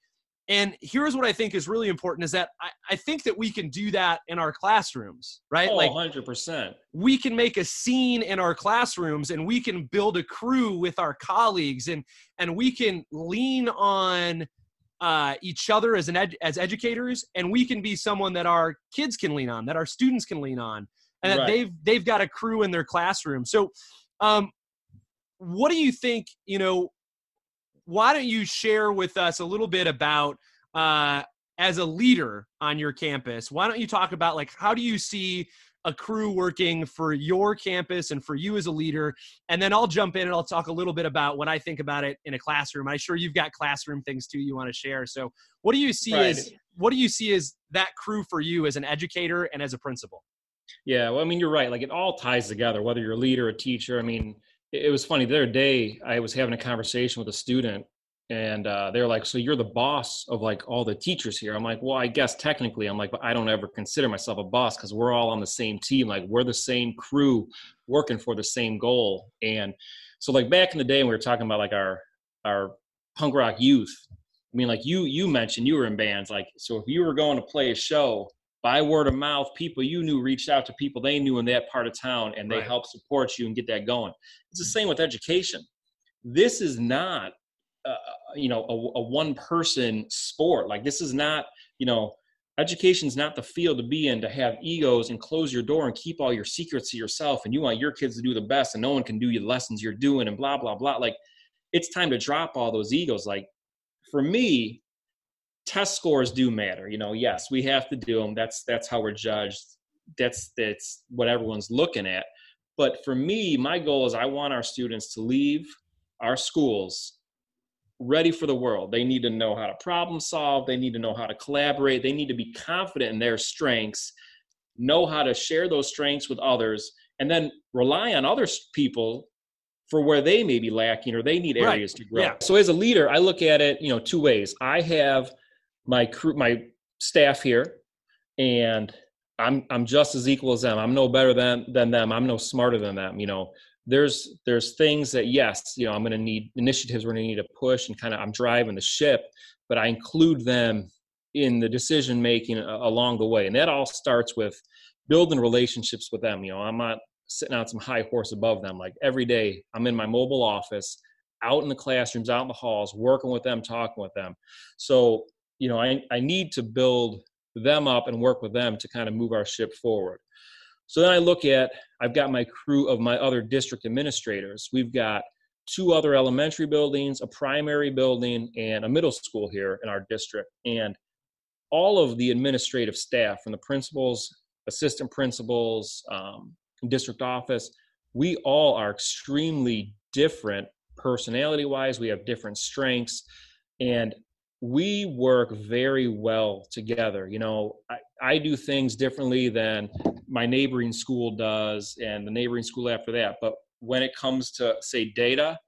and 0.48 0.76
here's 0.80 1.16
what 1.16 1.24
i 1.24 1.32
think 1.32 1.54
is 1.54 1.66
really 1.68 1.88
important 1.88 2.24
is 2.24 2.30
that 2.32 2.50
i, 2.60 2.68
I 2.90 2.96
think 2.96 3.22
that 3.24 3.36
we 3.36 3.50
can 3.50 3.68
do 3.68 3.90
that 3.92 4.20
in 4.28 4.38
our 4.38 4.52
classrooms 4.52 5.40
right 5.50 5.68
Oh, 5.70 5.76
like 5.76 5.90
100%. 5.90 6.74
we 6.92 7.18
can 7.18 7.34
make 7.34 7.56
a 7.56 7.64
scene 7.64 8.22
in 8.22 8.38
our 8.38 8.54
classrooms 8.54 9.30
and 9.30 9.46
we 9.46 9.60
can 9.60 9.84
build 9.86 10.16
a 10.16 10.22
crew 10.22 10.78
with 10.78 10.98
our 10.98 11.14
colleagues 11.20 11.88
and 11.88 12.04
and 12.38 12.54
we 12.54 12.70
can 12.70 13.04
lean 13.12 13.68
on 13.70 14.46
uh, 15.02 15.34
each 15.42 15.68
other 15.68 15.94
as 15.94 16.08
an 16.08 16.16
ed- 16.16 16.36
as 16.40 16.56
educators 16.56 17.24
and 17.34 17.50
we 17.52 17.66
can 17.66 17.82
be 17.82 17.94
someone 17.94 18.32
that 18.32 18.46
our 18.46 18.74
kids 18.94 19.16
can 19.16 19.34
lean 19.34 19.50
on 19.50 19.66
that 19.66 19.76
our 19.76 19.84
students 19.86 20.24
can 20.24 20.40
lean 20.40 20.58
on 20.58 20.88
and 21.22 21.32
that 21.32 21.40
Right. 21.40 21.46
they've 21.46 21.70
they've 21.82 22.04
got 22.04 22.20
a 22.22 22.28
crew 22.28 22.62
in 22.62 22.70
their 22.70 22.84
classroom 22.84 23.44
so 23.44 23.70
um 24.20 24.50
what 25.38 25.70
do 25.70 25.76
you 25.76 25.92
think 25.92 26.26
you 26.46 26.58
know 26.58 26.88
why 27.86 28.12
don't 28.12 28.26
you 28.26 28.44
share 28.44 28.92
with 28.92 29.16
us 29.16 29.40
a 29.40 29.44
little 29.44 29.66
bit 29.66 29.86
about 29.86 30.36
uh 30.74 31.22
as 31.58 31.78
a 31.78 31.84
leader 31.84 32.46
on 32.60 32.78
your 32.78 32.92
campus 32.92 33.50
why 33.50 33.66
don't 33.66 33.78
you 33.78 33.86
talk 33.86 34.12
about 34.12 34.36
like 34.36 34.52
how 34.58 34.74
do 34.74 34.82
you 34.82 34.98
see 34.98 35.48
a 35.84 35.94
crew 35.94 36.32
working 36.32 36.84
for 36.84 37.12
your 37.12 37.54
campus 37.54 38.10
and 38.10 38.24
for 38.24 38.34
you 38.34 38.56
as 38.56 38.66
a 38.66 38.70
leader 38.70 39.14
and 39.48 39.62
then 39.62 39.72
i'll 39.72 39.86
jump 39.86 40.16
in 40.16 40.22
and 40.22 40.32
i'll 40.32 40.44
talk 40.44 40.66
a 40.66 40.72
little 40.72 40.92
bit 40.92 41.06
about 41.06 41.38
what 41.38 41.48
i 41.48 41.58
think 41.58 41.78
about 41.80 42.04
it 42.04 42.18
in 42.24 42.34
a 42.34 42.38
classroom 42.38 42.88
i'm 42.88 42.98
sure 42.98 43.16
you've 43.16 43.34
got 43.34 43.52
classroom 43.52 44.02
things 44.02 44.26
too 44.26 44.38
you 44.38 44.54
want 44.56 44.68
to 44.68 44.72
share 44.72 45.06
so 45.06 45.30
what 45.62 45.72
do 45.72 45.78
you 45.78 45.92
see 45.92 46.12
Right. 46.12 46.26
as 46.26 46.52
what 46.76 46.90
do 46.90 46.96
you 46.96 47.08
see 47.08 47.32
as 47.34 47.54
that 47.70 47.90
crew 47.96 48.22
for 48.28 48.40
you 48.40 48.66
as 48.66 48.76
an 48.76 48.84
educator 48.84 49.44
and 49.44 49.62
as 49.62 49.72
a 49.72 49.78
principal 49.78 50.22
Yeah, 50.84 51.10
well, 51.10 51.20
I 51.20 51.24
mean, 51.24 51.38
you're 51.40 51.50
right. 51.50 51.70
Like 51.70 51.82
it 51.82 51.90
all 51.90 52.16
ties 52.16 52.48
together, 52.48 52.82
whether 52.82 53.00
you're 53.00 53.12
a 53.12 53.16
leader, 53.16 53.48
a 53.48 53.52
teacher. 53.56 53.98
I 53.98 54.02
mean, 54.02 54.34
it, 54.84 54.90
was 54.90 55.04
funny. 55.04 55.24
The 55.24 55.36
other 55.36 55.46
day, 55.46 56.00
I 56.04 56.20
was 56.20 56.32
having 56.32 56.54
a 56.54 56.58
conversation 56.58 57.20
with 57.20 57.28
a 57.28 57.32
student, 57.32 57.84
and 58.30 58.66
uh, 58.66 58.90
they're 58.90 59.06
like, 59.06 59.26
"So 59.26 59.38
you're 59.38 59.56
the 59.56 59.64
boss 59.64 60.26
of 60.28 60.42
like 60.42 60.68
all 60.68 60.84
the 60.84 60.94
teachers 60.94 61.38
here?" 61.38 61.54
I'm 61.54 61.62
like, 61.62 61.80
"Well, 61.82 61.96
I 61.96 62.06
guess 62.06 62.34
technically, 62.34 62.86
I'm 62.86 62.98
like, 62.98 63.10
but 63.10 63.24
I 63.24 63.32
don't 63.32 63.48
ever 63.48 63.68
consider 63.68 64.08
myself 64.08 64.38
a 64.38 64.44
boss 64.44 64.76
because 64.76 64.94
we're 64.94 65.12
all 65.12 65.30
on 65.30 65.40
the 65.40 65.46
same 65.46 65.78
team. 65.78 66.08
Like 66.08 66.24
we're 66.26 66.44
the 66.44 66.54
same 66.54 66.94
crew 66.94 67.48
working 67.86 68.18
for 68.18 68.34
the 68.34 68.44
same 68.44 68.78
goal." 68.78 69.30
And 69.42 69.74
so, 70.18 70.32
like 70.32 70.50
back 70.50 70.72
in 70.72 70.78
the 70.78 70.84
day, 70.84 70.98
when 70.98 71.08
we 71.08 71.14
were 71.14 71.18
talking 71.18 71.46
about 71.46 71.58
like 71.58 71.72
our 71.72 72.00
our 72.44 72.72
punk 73.16 73.34
rock 73.34 73.56
youth. 73.58 73.94
I 74.12 74.56
mean, 74.56 74.68
like 74.68 74.84
you 74.84 75.04
you 75.04 75.28
mentioned 75.28 75.66
you 75.66 75.74
were 75.74 75.86
in 75.86 75.96
bands. 75.96 76.30
Like, 76.30 76.48
so 76.56 76.78
if 76.78 76.84
you 76.86 77.02
were 77.02 77.14
going 77.14 77.36
to 77.36 77.42
play 77.42 77.70
a 77.70 77.74
show, 77.74 78.30
by 78.66 78.82
word 78.82 79.06
of 79.06 79.14
mouth, 79.14 79.46
people 79.54 79.80
you 79.80 80.02
knew 80.02 80.20
reached 80.20 80.48
out 80.48 80.66
to 80.66 80.72
people 80.72 81.00
they 81.00 81.20
knew 81.20 81.38
in 81.38 81.44
that 81.44 81.70
part 81.70 81.86
of 81.86 81.96
town 81.96 82.34
and 82.36 82.50
they 82.50 82.56
Right. 82.56 82.66
helped 82.66 82.88
support 82.88 83.38
you 83.38 83.46
and 83.46 83.54
get 83.54 83.68
that 83.68 83.86
going. 83.86 84.12
It's 84.50 84.58
the 84.58 84.64
same 84.64 84.88
with 84.88 84.98
education. 84.98 85.64
This 86.24 86.60
is 86.60 86.76
not, 86.76 87.34
uh, 87.88 87.94
you 88.34 88.48
know, 88.48 88.64
a, 88.64 88.98
a 88.98 89.02
one 89.02 89.34
person 89.36 90.04
sport. 90.08 90.66
Like, 90.66 90.82
this 90.82 91.00
is 91.00 91.14
not, 91.14 91.46
you 91.78 91.86
know, 91.86 92.14
education's 92.58 93.16
not 93.16 93.36
the 93.36 93.42
field 93.44 93.76
to 93.78 93.84
be 93.84 94.08
in 94.08 94.20
to 94.20 94.28
have 94.28 94.56
egos 94.60 95.10
and 95.10 95.20
close 95.20 95.52
your 95.52 95.62
door 95.62 95.86
and 95.86 95.94
keep 95.94 96.20
all 96.20 96.32
your 96.32 96.44
secrets 96.44 96.90
to 96.90 96.96
yourself 96.96 97.42
and 97.44 97.54
you 97.54 97.60
want 97.60 97.78
your 97.78 97.92
kids 97.92 98.16
to 98.16 98.22
do 98.22 98.34
the 98.34 98.40
best 98.40 98.74
and 98.74 98.82
no 98.82 98.90
one 98.90 99.04
can 99.04 99.20
do 99.20 99.30
your 99.30 99.44
lessons 99.44 99.80
you're 99.80 99.94
doing 99.94 100.26
and 100.26 100.36
blah, 100.36 100.58
blah, 100.58 100.74
blah. 100.74 100.96
Like, 100.96 101.14
it's 101.72 101.94
time 101.94 102.10
to 102.10 102.18
drop 102.18 102.56
all 102.56 102.72
those 102.72 102.92
egos. 102.92 103.26
Like, 103.26 103.46
for 104.10 104.22
me, 104.22 104.82
test 105.66 105.96
scores 105.96 106.30
do 106.32 106.50
matter. 106.50 106.88
You 106.88 106.98
know, 106.98 107.12
yes, 107.12 107.50
we 107.50 107.62
have 107.62 107.88
to 107.90 107.96
do 107.96 108.20
them. 108.20 108.34
That's 108.34 108.62
that's 108.66 108.88
how 108.88 109.00
we're 109.02 109.12
judged. 109.12 109.60
That's 110.18 110.52
that's 110.56 111.04
what 111.10 111.28
everyone's 111.28 111.70
looking 111.70 112.06
at. 112.06 112.26
But 112.76 113.04
for 113.04 113.14
me, 113.14 113.56
my 113.56 113.78
goal 113.78 114.06
is 114.06 114.14
I 114.14 114.26
want 114.26 114.52
our 114.52 114.62
students 114.62 115.12
to 115.14 115.20
leave 115.20 115.66
our 116.20 116.36
schools 116.36 117.14
ready 117.98 118.30
for 118.30 118.46
the 118.46 118.54
world. 118.54 118.92
They 118.92 119.04
need 119.04 119.22
to 119.22 119.30
know 119.30 119.56
how 119.56 119.66
to 119.66 119.74
problem 119.80 120.20
solve. 120.20 120.66
They 120.66 120.76
need 120.76 120.92
to 120.92 120.98
know 120.98 121.14
how 121.14 121.26
to 121.26 121.34
collaborate. 121.34 122.02
They 122.02 122.12
need 122.12 122.28
to 122.28 122.34
be 122.34 122.52
confident 122.52 123.12
in 123.12 123.18
their 123.18 123.38
strengths, 123.38 124.12
know 124.76 125.06
how 125.06 125.22
to 125.22 125.32
share 125.32 125.68
those 125.68 125.88
strengths 125.88 126.28
with 126.28 126.38
others, 126.38 126.92
and 127.18 127.30
then 127.30 127.50
rely 127.72 128.12
on 128.14 128.26
other 128.26 128.46
people 128.74 129.28
for 129.88 130.02
where 130.02 130.20
they 130.20 130.44
may 130.44 130.58
be 130.58 130.68
lacking 130.68 131.14
or 131.14 131.22
they 131.22 131.38
need 131.38 131.56
Right. 131.56 131.74
areas 131.74 131.94
to 131.94 132.04
grow. 132.04 132.22
Yeah. 132.22 132.34
So 132.42 132.56
as 132.56 132.68
a 132.68 132.72
leader, 132.72 133.08
I 133.08 133.18
look 133.18 133.40
at 133.40 133.60
it, 133.62 133.80
you 133.80 133.88
know, 133.88 133.98
two 133.98 134.20
ways. 134.20 134.54
I 134.60 134.80
have 134.82 135.32
my 135.86 136.06
crew, 136.06 136.34
my 136.34 136.64
staff 136.98 137.42
here, 137.42 137.76
and 138.38 138.94
I'm 139.38 139.64
I'm 139.70 139.86
just 139.86 140.14
as 140.14 140.28
equal 140.28 140.52
as 140.52 140.62
them. 140.62 140.78
I'm 140.78 140.94
no 140.94 141.08
better 141.08 141.34
than 141.34 141.66
than 141.72 141.90
them. 141.90 142.12
I'm 142.12 142.26
no 142.26 142.36
smarter 142.36 142.78
than 142.78 142.94
them. 142.94 143.20
You 143.20 143.26
know, 143.26 143.52
there's 143.86 144.38
there's 144.46 144.76
things 144.76 145.12
that 145.12 145.26
yes, 145.26 145.74
you 145.76 145.86
know, 145.86 145.92
I'm 145.92 146.02
going 146.02 146.12
to 146.12 146.18
need 146.18 146.50
initiatives. 146.56 147.04
We're 147.04 147.12
going 147.12 147.24
to 147.24 147.28
need 147.28 147.36
to 147.36 147.46
push 147.58 147.88
and 147.88 148.00
kind 148.00 148.14
of 148.14 148.20
I'm 148.20 148.32
driving 148.32 148.74
the 148.74 148.80
ship, 148.80 149.22
but 149.68 149.78
I 149.78 149.86
include 149.86 150.44
them 150.44 150.88
in 151.34 151.60
the 151.60 151.68
decision 151.68 152.22
making 152.22 152.58
along 152.58 153.18
the 153.18 153.26
way, 153.26 153.46
and 153.46 153.54
that 153.56 153.68
all 153.68 153.86
starts 153.86 154.36
with 154.36 154.60
building 155.08 155.38
relationships 155.38 156.10
with 156.10 156.22
them. 156.22 156.42
You 156.44 156.52
know, 156.52 156.62
I'm 156.62 156.78
not 156.78 156.98
sitting 157.28 157.54
on 157.54 157.66
some 157.68 157.80
high 157.80 158.06
horse 158.10 158.32
above 158.32 158.62
them. 158.62 158.78
Like 158.78 158.94
every 159.02 159.24
day, 159.24 159.62
I'm 159.74 159.86
in 159.86 159.94
my 159.94 160.06
mobile 160.06 160.42
office, 160.42 160.98
out 161.42 161.62
in 161.62 161.68
the 161.68 161.74
classrooms, 161.74 162.30
out 162.30 162.42
in 162.42 162.48
the 162.48 162.54
halls, 162.54 162.94
working 162.94 163.30
with 163.30 163.42
them, 163.42 163.62
talking 163.62 164.02
with 164.02 164.14
them. 164.14 164.34
So 164.78 165.26
you 165.58 165.68
know, 165.68 165.80
I 165.80 166.02
I 166.10 166.20
need 166.20 166.52
to 166.52 166.62
build 166.62 167.22
them 167.54 167.88
up 167.88 168.08
and 168.08 168.20
work 168.20 168.42
with 168.42 168.52
them 168.52 168.76
to 168.76 168.88
kind 168.88 169.08
of 169.08 169.14
move 169.14 169.32
our 169.32 169.46
ship 169.46 169.72
forward. 169.74 170.18
So 170.86 171.00
then 171.00 171.10
I 171.10 171.18
look 171.18 171.44
at, 171.44 171.70
I've 172.00 172.14
got 172.14 172.30
my 172.30 172.44
crew 172.44 172.88
of 172.88 173.00
my 173.00 173.18
other 173.18 173.42
district 173.42 173.86
administrators. 173.86 174.68
We've 174.72 174.92
got 174.92 175.22
two 175.66 175.92
other 175.92 176.14
elementary 176.14 176.66
buildings, 176.66 177.20
a 177.22 177.26
primary 177.26 177.90
building, 177.90 178.52
and 178.56 178.84
a 178.84 178.88
middle 178.88 179.10
school 179.10 179.48
here 179.48 179.80
in 179.82 179.88
our 179.88 180.06
district. 180.08 180.50
And 180.64 180.94
all 181.70 181.98
of 181.98 182.16
the 182.18 182.30
administrative 182.30 182.96
staff, 182.96 183.42
from 183.42 183.52
the 183.52 183.58
principals, 183.58 184.32
assistant 184.68 185.10
principals, 185.10 186.04
um, 186.10 186.54
district 186.88 187.22
office, 187.22 187.70
we 188.14 188.36
all 188.44 188.74
are 188.74 188.90
extremely 188.90 189.94
different 190.12 190.68
personality 190.96 191.64
wise. 191.64 191.98
We 191.98 192.08
have 192.08 192.24
different 192.24 192.58
strengths. 192.58 193.24
And 193.80 194.14
we 194.60 195.06
work 195.16 195.54
very 195.56 196.08
well 196.08 196.66
together. 196.70 197.28
You 197.28 197.38
know, 197.38 197.76
I, 197.90 197.98
I 198.22 198.38
do 198.38 198.56
things 198.56 198.96
differently 198.96 199.48
than 199.48 199.88
my 200.28 200.46
neighboring 200.46 200.92
school 200.92 201.36
does 201.36 201.96
and 202.02 202.26
the 202.26 202.30
neighboring 202.30 202.62
school 202.62 202.88
after 202.88 203.12
that. 203.12 203.36
But 203.40 203.54
when 203.80 204.02
it 204.02 204.16
comes 204.16 204.50
to, 204.52 204.76
say, 204.80 205.12
data, 205.14 205.58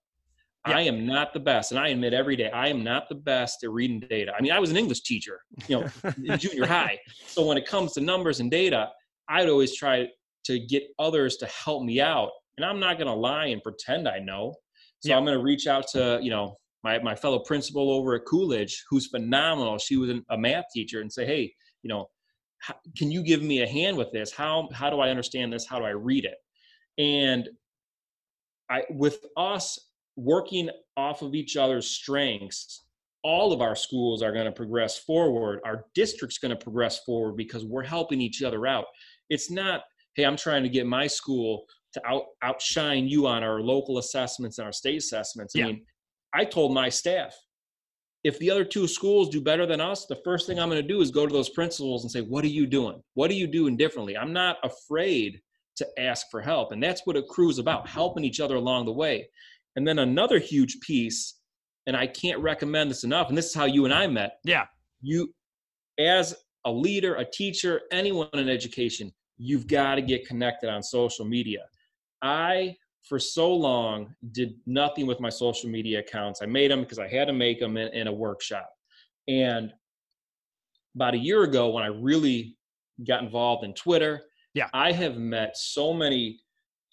I 0.65 0.83
am 0.83 1.07
not 1.07 1.33
the 1.33 1.41
best. 1.41 1.71
And 1.71 1.81
I 1.81 1.89
admit 1.89 2.13
every 2.13 2.37
day, 2.37 2.51
I 2.51 2.69
am 2.69 2.83
not 2.85 3.09
the 3.09 3.15
best 3.15 3.65
at 3.65 3.71
reading 3.71 4.01
data. 4.01 4.33
I 4.37 4.43
mean, 4.43 4.53
I 4.53 4.59
was 4.59 4.71
an 4.71 4.77
English 4.77 5.03
teacher, 5.03 5.41
you 5.67 5.81
know, 5.81 5.89
in 6.25 6.39
junior 6.39 6.67
high. 6.67 6.99
So 7.27 7.47
when 7.47 7.57
it 7.57 7.67
comes 7.67 7.93
to 7.95 8.01
numbers 8.01 8.41
and 8.41 8.51
data, 8.51 8.89
I'd 9.29 9.49
always 9.49 9.77
try 9.77 10.09
to 10.45 10.59
get 10.59 10.83
others 10.99 11.37
to 11.39 11.47
help 11.47 11.85
me 11.85 12.01
out. 12.01 12.31
And 12.57 12.67
I'm 12.67 12.81
not 12.81 12.99
going 12.99 13.07
to 13.07 13.15
lie 13.15 13.47
and 13.47 13.63
pretend 13.63 14.09
I 14.09 14.19
know. 14.19 14.55
So 15.01 15.11
Yeah. 15.11 15.17
I'm 15.17 15.25
going 15.25 15.39
to 15.39 15.43
reach 15.43 15.67
out 15.67 15.87
to, 15.93 16.19
you 16.21 16.31
know, 16.31 16.57
my, 16.85 16.99
my 17.01 17.15
fellow 17.15 17.41
principal 17.41 17.91
over 17.91 18.15
at 18.15 18.25
Coolidge, 18.27 18.85
who's 18.89 19.07
phenomenal. 19.09 19.79
She 19.79 19.97
was 19.97 20.11
an- 20.11 20.25
a 20.31 20.39
math 20.39 20.67
teacher 20.73 21.01
and 21.01 21.13
say, 21.13 21.27
Hey, 21.27 21.53
you 21.83 21.89
know, 21.89 22.09
how, 22.59 22.75
can 22.97 23.11
you 23.11 23.23
give 23.23 23.43
me 23.43 23.63
a 23.63 23.67
hand 23.67 23.97
with 23.97 24.11
this? 24.13 24.33
How, 24.33 24.69
how 24.73 24.91
do 24.91 25.01
I 25.01 25.11
understand 25.11 25.53
this? 25.53 25.67
How 25.67 25.79
do 25.79 25.85
I 25.85 25.91
read 25.91 26.25
it? 26.25 26.37
And 27.01 27.49
I, 28.71 28.83
with 28.91 29.25
us 29.37 29.79
working 30.17 30.69
off 30.97 31.23
of 31.23 31.35
each 31.35 31.57
other's 31.57 31.87
strengths, 31.89 32.85
all 33.25 33.53
of 33.53 33.61
our 33.61 33.77
schools 33.77 34.23
are 34.23 34.33
going 34.33 34.45
to 34.47 34.53
progress 34.53 34.99
forward. 34.99 35.61
Our 35.65 35.85
district's 35.95 36.39
going 36.39 36.57
to 36.57 36.63
progress 36.63 37.01
forward 37.05 37.37
because 37.37 37.65
we're 37.65 37.85
helping 37.85 38.21
each 38.21 38.43
other 38.43 38.67
out. 38.67 38.85
It's 39.31 39.51
not, 39.51 39.83
hey, 40.15 40.25
I'm 40.25 40.37
trying 40.37 40.63
to 40.65 40.69
get 40.69 40.87
my 40.87 41.07
school 41.07 41.65
to 41.95 42.07
out, 42.07 42.25
outshine 42.43 43.09
you 43.09 43.27
on 43.27 43.43
our 43.43 43.61
local 43.61 43.99
assessments 43.99 44.59
and 44.59 44.67
our 44.67 44.73
state 44.73 44.99
assessments. 44.99 45.55
I 45.57 45.61
Yeah. 45.61 45.67
mean, 45.67 45.85
I 46.35 46.45
told 46.45 46.75
my 46.75 46.89
staff, 46.89 47.35
if 48.25 48.39
the 48.39 48.51
other 48.51 48.65
two 48.65 48.89
schools 48.89 49.29
do 49.29 49.41
better 49.41 49.65
than 49.65 49.81
us, 49.81 50.07
the 50.07 50.21
first 50.25 50.47
thing 50.47 50.59
I'm 50.59 50.69
going 50.69 50.83
to 50.83 50.87
do 50.87 51.01
is 51.01 51.11
go 51.11 51.27
to 51.27 51.33
those 51.33 51.51
principals 51.51 52.03
and 52.03 52.11
say, 52.11 52.21
what 52.21 52.45
are 52.45 52.49
you 52.49 52.67
doing? 52.67 53.01
What 53.15 53.31
are 53.31 53.35
you 53.35 53.47
doing 53.47 53.77
differently? 53.77 54.17
I'm 54.17 54.33
not 54.33 54.57
afraid 54.65 55.41
to 55.77 55.87
ask 55.99 56.27
for 56.31 56.41
help. 56.41 56.73
And 56.73 56.83
that's 56.83 57.03
what 57.05 57.17
a 57.17 57.23
crew 57.23 57.49
is 57.49 57.59
about, 57.59 57.89
helping 57.89 58.25
each 58.25 58.41
other 58.41 58.57
along 58.57 58.87
the 58.87 58.93
way. 58.93 59.29
And 59.77 59.87
then 59.87 60.01
another 60.01 60.39
huge 60.41 60.81
piece, 60.81 61.39
and 61.87 61.97
I 61.97 62.09
can't 62.09 62.41
recommend 62.41 62.91
this 62.91 63.05
enough. 63.05 63.29
And 63.29 63.39
this 63.39 63.47
is 63.47 63.55
how 63.55 63.67
you 63.67 63.85
and 63.85 63.95
I 63.95 64.09
met. 64.09 64.39
Yeah. 64.45 64.65
You, 65.01 65.33
as 65.99 66.35
a 66.65 66.73
leader, 66.73 67.15
a 67.15 67.25
teacher, 67.25 67.83
anyone 67.93 68.29
in 68.33 68.49
education, 68.49 69.13
you've 69.37 69.69
got 69.69 69.95
to 69.95 70.03
get 70.03 70.27
connected 70.27 70.69
on 70.69 70.83
social 70.83 71.25
media. 71.25 71.61
I, 72.21 72.77
for 73.09 73.19
so 73.19 73.53
long, 73.53 74.15
did 74.33 74.55
nothing 74.67 75.07
with 75.07 75.21
my 75.21 75.31
social 75.31 75.71
media 75.71 76.01
accounts. 76.01 76.43
I 76.43 76.47
made 76.47 76.71
them 76.71 76.81
because 76.81 76.99
I 76.99 77.09
had 77.09 77.27
to 77.29 77.33
make 77.33 77.59
them 77.59 77.77
in, 77.77 77.89
in 77.89 78.07
a 78.07 78.13
workshop. 78.13 78.71
And 79.27 79.73
about 80.95 81.15
a 81.15 81.19
year 81.19 81.45
ago, 81.45 81.71
when 81.71 81.85
I 81.85 81.89
really 81.89 82.57
got 83.07 83.23
involved 83.23 83.65
in 83.65 83.75
Twitter, 83.75 84.23
yeah, 84.55 84.69
I 84.73 84.93
have 84.93 85.17
met 85.17 85.57
so 85.57 85.93
many 85.93 86.41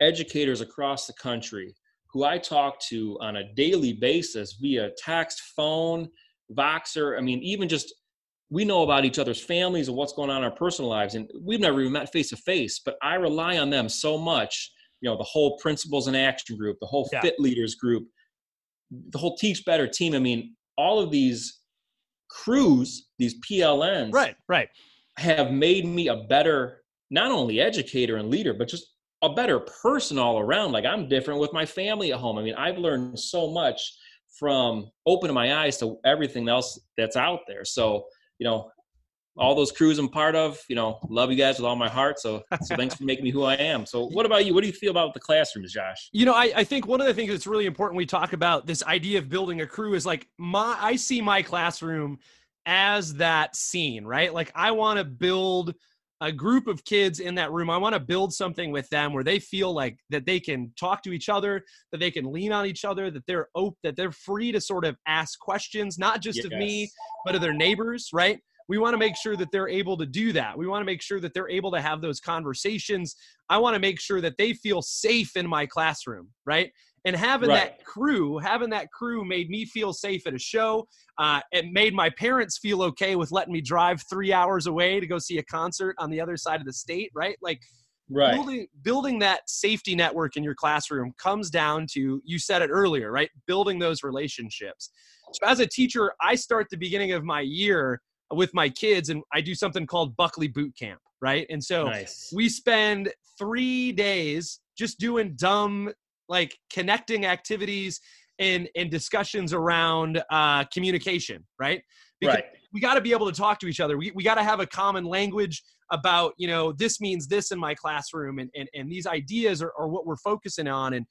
educators 0.01 0.61
across 0.61 1.07
the 1.07 1.13
country 1.13 1.75
who 2.11 2.23
I 2.23 2.37
talk 2.37 2.79
to 2.89 3.17
on 3.21 3.37
a 3.37 3.53
daily 3.55 3.93
basis 3.93 4.57
via 4.61 4.91
text, 4.97 5.41
phone, 5.55 6.07
Voxer. 6.51 7.17
I 7.17 7.21
mean, 7.21 7.41
even 7.41 7.67
just 7.67 7.93
we 8.49 8.63
know 8.63 8.83
about 8.83 9.05
each 9.05 9.19
other's 9.19 9.41
families 9.41 9.87
and 9.87 9.97
what's 9.97 10.13
going 10.13 10.29
on 10.29 10.37
in 10.37 10.43
our 10.43 10.55
personal 10.55 10.89
lives, 10.89 11.15
and 11.15 11.29
we've 11.41 11.59
never 11.59 11.81
even 11.81 11.93
met 11.93 12.11
face 12.11 12.29
to 12.29 12.37
face. 12.37 12.79
But 12.79 12.95
I 13.01 13.15
rely 13.15 13.57
on 13.57 13.69
them 13.69 13.89
so 13.89 14.17
much. 14.17 14.71
You 15.05 15.11
know, 15.11 15.17
the 15.17 15.23
whole 15.23 15.55
principals 15.57 16.07
and 16.07 16.17
action 16.17 16.57
group, 16.57 16.79
the 16.81 16.87
whole 16.87 17.07
Yeah. 17.13 17.21
fit 17.21 17.39
leaders 17.39 17.75
group, 17.75 18.07
the 18.89 19.19
whole 19.19 19.37
teach 19.37 19.63
better 19.63 19.87
team. 19.87 20.15
I 20.15 20.19
mean, 20.19 20.55
all 20.79 20.97
of 20.99 21.11
these 21.11 21.59
crews, 22.27 23.07
these 23.19 23.35
PLNs, 23.47 24.13
Right. 24.13 24.35
Right. 24.47 24.67
have 25.17 25.51
made 25.51 25.85
me 25.85 26.07
a 26.07 26.23
better 26.23 26.83
not 27.11 27.29
only 27.31 27.61
educator 27.61 28.17
and 28.17 28.31
leader 28.31 28.51
but 28.53 28.67
just 28.67 28.95
a 29.21 29.29
better 29.31 29.59
person 29.59 30.17
all 30.17 30.39
around 30.39 30.71
like 30.73 30.83
i'm 30.85 31.07
different 31.07 31.39
with 31.39 31.53
my 31.53 31.65
family 31.65 32.11
at 32.11 32.19
home 32.19 32.37
i 32.37 32.41
mean 32.43 32.55
i've 32.55 32.77
learned 32.79 33.17
so 33.17 33.49
much 33.49 33.79
from 34.39 34.89
opening 35.05 35.33
my 35.35 35.53
eyes 35.63 35.77
to 35.77 35.97
everything 36.03 36.49
else 36.49 36.77
that's 36.97 37.15
out 37.15 37.41
there 37.47 37.63
so 37.63 38.03
you 38.39 38.43
know 38.45 38.69
all 39.37 39.53
those 39.55 39.71
crews 39.71 39.99
i'm 39.99 40.07
part 40.07 40.35
of 40.35 40.59
you 40.69 40.75
know 40.75 40.99
love 41.09 41.29
you 41.29 41.37
guys 41.37 41.57
with 41.57 41.65
all 41.65 41.75
my 41.75 41.89
heart 41.89 42.19
so 42.19 42.41
so 42.63 42.75
thanks 42.75 42.95
for 42.95 43.03
making 43.03 43.23
me 43.23 43.31
who 43.31 43.43
i 43.43 43.55
am 43.55 43.85
so 43.85 44.07
what 44.07 44.25
about 44.25 44.45
you 44.45 44.53
what 44.53 44.61
do 44.61 44.67
you 44.67 44.73
feel 44.73 44.91
about 44.91 45.13
the 45.13 45.19
classrooms 45.19 45.73
josh 45.73 46.09
You 46.11 46.25
know, 46.25 46.33
I, 46.33 46.51
I 46.55 46.63
think 46.63 46.87
one 46.87 47.01
of 47.01 47.07
the 47.07 47.13
things 47.13 47.29
that's 47.29 47.45
really 47.45 47.65
important 47.65 47.97
we 47.97 48.05
talk 48.05 48.33
about 48.33 48.65
this 48.65 48.83
idea 48.83 49.19
of 49.19 49.29
building 49.29 49.61
a 49.61 49.67
crew 49.67 49.93
is 49.93 50.05
like 50.05 50.27
my 50.37 50.77
I 50.79 50.95
see 50.95 51.21
my 51.21 51.41
classroom 51.41 52.19
as 52.65 53.13
that 53.15 53.55
scene, 53.55 54.05
right? 54.05 54.33
Like 54.33 54.51
I 54.55 54.71
want 54.71 54.97
to 54.97 55.03
build 55.03 55.75
a 56.21 56.31
group 56.31 56.67
of 56.67 56.85
kids 56.85 57.19
in 57.19 57.35
that 57.35 57.51
room. 57.51 57.69
I 57.69 57.77
want 57.77 57.93
to 57.93 57.99
build 57.99 58.33
something 58.33 58.71
with 58.71 58.89
them 58.89 59.11
where 59.11 59.23
they 59.23 59.39
feel 59.39 59.73
like 59.73 59.99
that 60.09 60.25
they 60.25 60.39
can 60.39 60.71
talk 60.79 61.03
to 61.03 61.11
each 61.11 61.27
other, 61.27 61.63
that 61.91 61.99
they 61.99 62.09
can 62.09 62.31
lean 62.31 62.53
on 62.53 62.65
each 62.65 62.85
other, 62.85 63.11
that 63.11 63.25
they're 63.27 63.49
open, 63.53 63.77
that 63.83 63.97
they're 63.97 64.13
free 64.13 64.51
to 64.53 64.61
sort 64.61 64.85
of 64.85 64.95
ask 65.05 65.37
questions, 65.37 65.99
not 65.99 66.21
just 66.21 66.45
of 66.45 66.51
me, 66.53 66.89
but 67.25 67.35
of 67.35 67.41
their 67.41 67.53
neighbors, 67.53 68.09
right? 68.13 68.39
We 68.67 68.77
want 68.77 68.93
to 68.93 68.97
make 68.97 69.15
sure 69.15 69.35
that 69.37 69.51
they're 69.51 69.69
able 69.69 69.97
to 69.97 70.05
do 70.05 70.33
that. 70.33 70.57
We 70.57 70.67
want 70.67 70.81
to 70.81 70.85
make 70.85 71.01
sure 71.01 71.19
that 71.19 71.33
they're 71.33 71.49
able 71.49 71.71
to 71.71 71.81
have 71.81 72.01
those 72.01 72.19
conversations. 72.19 73.15
I 73.49 73.57
want 73.57 73.75
to 73.75 73.79
make 73.79 73.99
sure 73.99 74.21
that 74.21 74.37
they 74.37 74.53
feel 74.53 74.81
safe 74.81 75.35
in 75.35 75.47
my 75.47 75.65
classroom, 75.65 76.29
right? 76.45 76.71
And 77.05 77.15
having 77.15 77.49
Right. 77.49 77.77
that 77.77 77.85
crew, 77.85 78.39
having 78.39 78.71
that 78.71 78.91
crew 78.91 79.23
made 79.23 79.49
me 79.49 79.65
feel 79.65 79.93
safe 79.93 80.25
at 80.25 80.33
a 80.33 80.39
show. 80.39 80.87
Uh, 81.19 81.41
it 81.51 81.71
made 81.71 81.93
my 81.93 82.09
parents 82.09 82.57
feel 82.57 82.81
okay 82.81 83.15
with 83.15 83.31
letting 83.31 83.53
me 83.53 83.61
drive 83.61 84.01
three 84.09 84.33
hours 84.33 84.65
away 84.65 84.99
to 84.99 85.05
go 85.05 85.19
see 85.19 85.37
a 85.37 85.43
concert 85.43 85.95
on 85.99 86.09
the 86.09 86.19
other 86.19 86.35
side 86.35 86.59
of 86.59 86.65
the 86.65 86.73
state, 86.73 87.11
right? 87.13 87.37
Like 87.41 87.61
right 88.09 88.31
building 88.31 88.67
building 88.83 89.19
that 89.19 89.41
safety 89.49 89.95
network 89.95 90.37
in 90.37 90.43
your 90.43 90.53
classroom 90.55 91.11
comes 91.17 91.49
down 91.49 91.87
to 91.91 92.21
you 92.23 92.37
said 92.37 92.61
it 92.61 92.69
earlier 92.69 93.11
right 93.11 93.29
building 93.47 93.79
those 93.79 94.03
relationships 94.03 94.91
so 95.31 95.47
as 95.47 95.59
a 95.59 95.65
teacher 95.65 96.13
i 96.21 96.35
start 96.35 96.67
the 96.69 96.77
beginning 96.77 97.13
of 97.13 97.23
my 97.23 97.41
year 97.41 97.99
with 98.31 98.53
my 98.53 98.69
kids 98.69 99.09
and 99.09 99.21
i 99.33 99.41
do 99.41 99.53
something 99.53 99.85
called 99.85 100.15
buckley 100.15 100.47
boot 100.47 100.73
camp 100.77 100.99
right 101.21 101.45
and 101.49 101.63
so 101.63 101.85
nice 101.85 102.31
we 102.33 102.49
spend 102.49 103.11
three 103.37 103.91
days 103.91 104.59
just 104.77 104.99
doing 104.99 105.33
dumb 105.35 105.91
like 106.27 106.57
connecting 106.71 107.25
activities 107.25 107.99
and 108.39 108.67
and 108.75 108.89
discussions 108.91 109.53
around 109.53 110.21
uh 110.31 110.63
communication 110.73 111.45
right 111.59 111.81
Because 112.19 112.35
right 112.35 112.45
we 112.75 112.81
got 112.81 112.95
to 112.95 113.01
be 113.01 113.13
able 113.13 113.25
to 113.25 113.31
talk 113.31 113.57
to 113.59 113.67
each 113.67 113.79
other. 113.79 113.97
We, 113.97 114.11
we 114.13 114.21
got 114.21 114.35
to 114.35 114.43
have 114.43 114.59
a 114.59 114.67
common 114.67 115.05
language 115.05 115.63
about, 115.91 116.33
you 116.37 116.47
know, 116.47 116.73
this 116.73 116.99
means 116.99 117.25
this 117.25 117.51
in 117.51 117.57
my 117.57 117.73
classroom 117.73 118.37
and, 118.37 118.49
and, 118.53 118.67
and 118.75 118.91
these 118.91 119.07
ideas 119.07 119.61
are, 119.61 119.71
are 119.79 119.87
what 119.87 120.05
we're 120.05 120.17
focusing 120.17 120.67
on. 120.67 120.93
And, 120.93 121.05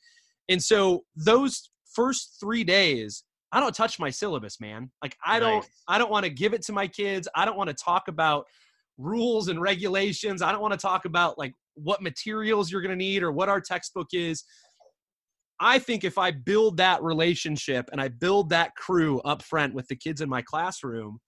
and 0.51 0.63
so 0.63 1.05
those 1.17 1.71
first 1.95 2.37
three 2.39 2.65
days, 2.65 3.25
I 3.55 3.61
don't 3.61 3.75
touch 3.75 4.01
my 4.01 4.11
syllabus, 4.11 4.61
man. 4.61 4.91
Like 5.01 5.17
I 5.25 5.39
don't, 5.39 5.65
I 5.89 5.97
don't 5.97 6.11
want 6.11 6.25
to 6.25 6.31
give 6.31 6.55
it 6.55 6.63
to 6.63 6.73
my 6.73 6.89
kids. 6.89 7.29
I 7.37 7.45
don't 7.45 7.57
want 7.57 7.71
to 7.71 7.75
talk 7.75 8.09
about 8.09 8.47
rules 8.99 9.47
and 9.47 9.61
regulations. 9.61 10.43
I 10.43 10.51
don't 10.51 10.61
want 10.61 10.73
to 10.73 10.79
talk 10.79 11.05
about 11.05 11.39
like 11.39 11.55
what 11.75 12.03
materials 12.03 12.71
you're 12.73 12.83
going 12.83 12.91
to 12.91 12.97
need 12.97 13.23
or 13.23 13.31
what 13.31 13.49
our 13.49 13.61
textbook 13.61 14.09
is. 14.13 14.43
I 15.61 15.79
think 15.79 16.03
if 16.03 16.19
I 16.19 16.33
build 16.33 16.79
that 16.79 17.01
relationship 17.03 17.89
and 17.93 18.01
I 18.01 18.09
build 18.09 18.51
that 18.51 18.75
crew 18.75 19.21
up 19.21 19.41
front 19.41 19.73
with 19.73 19.87
the 19.87 19.95
kids 19.95 20.21
in 20.21 20.29
my 20.29 20.43
classroom, 20.43 21.21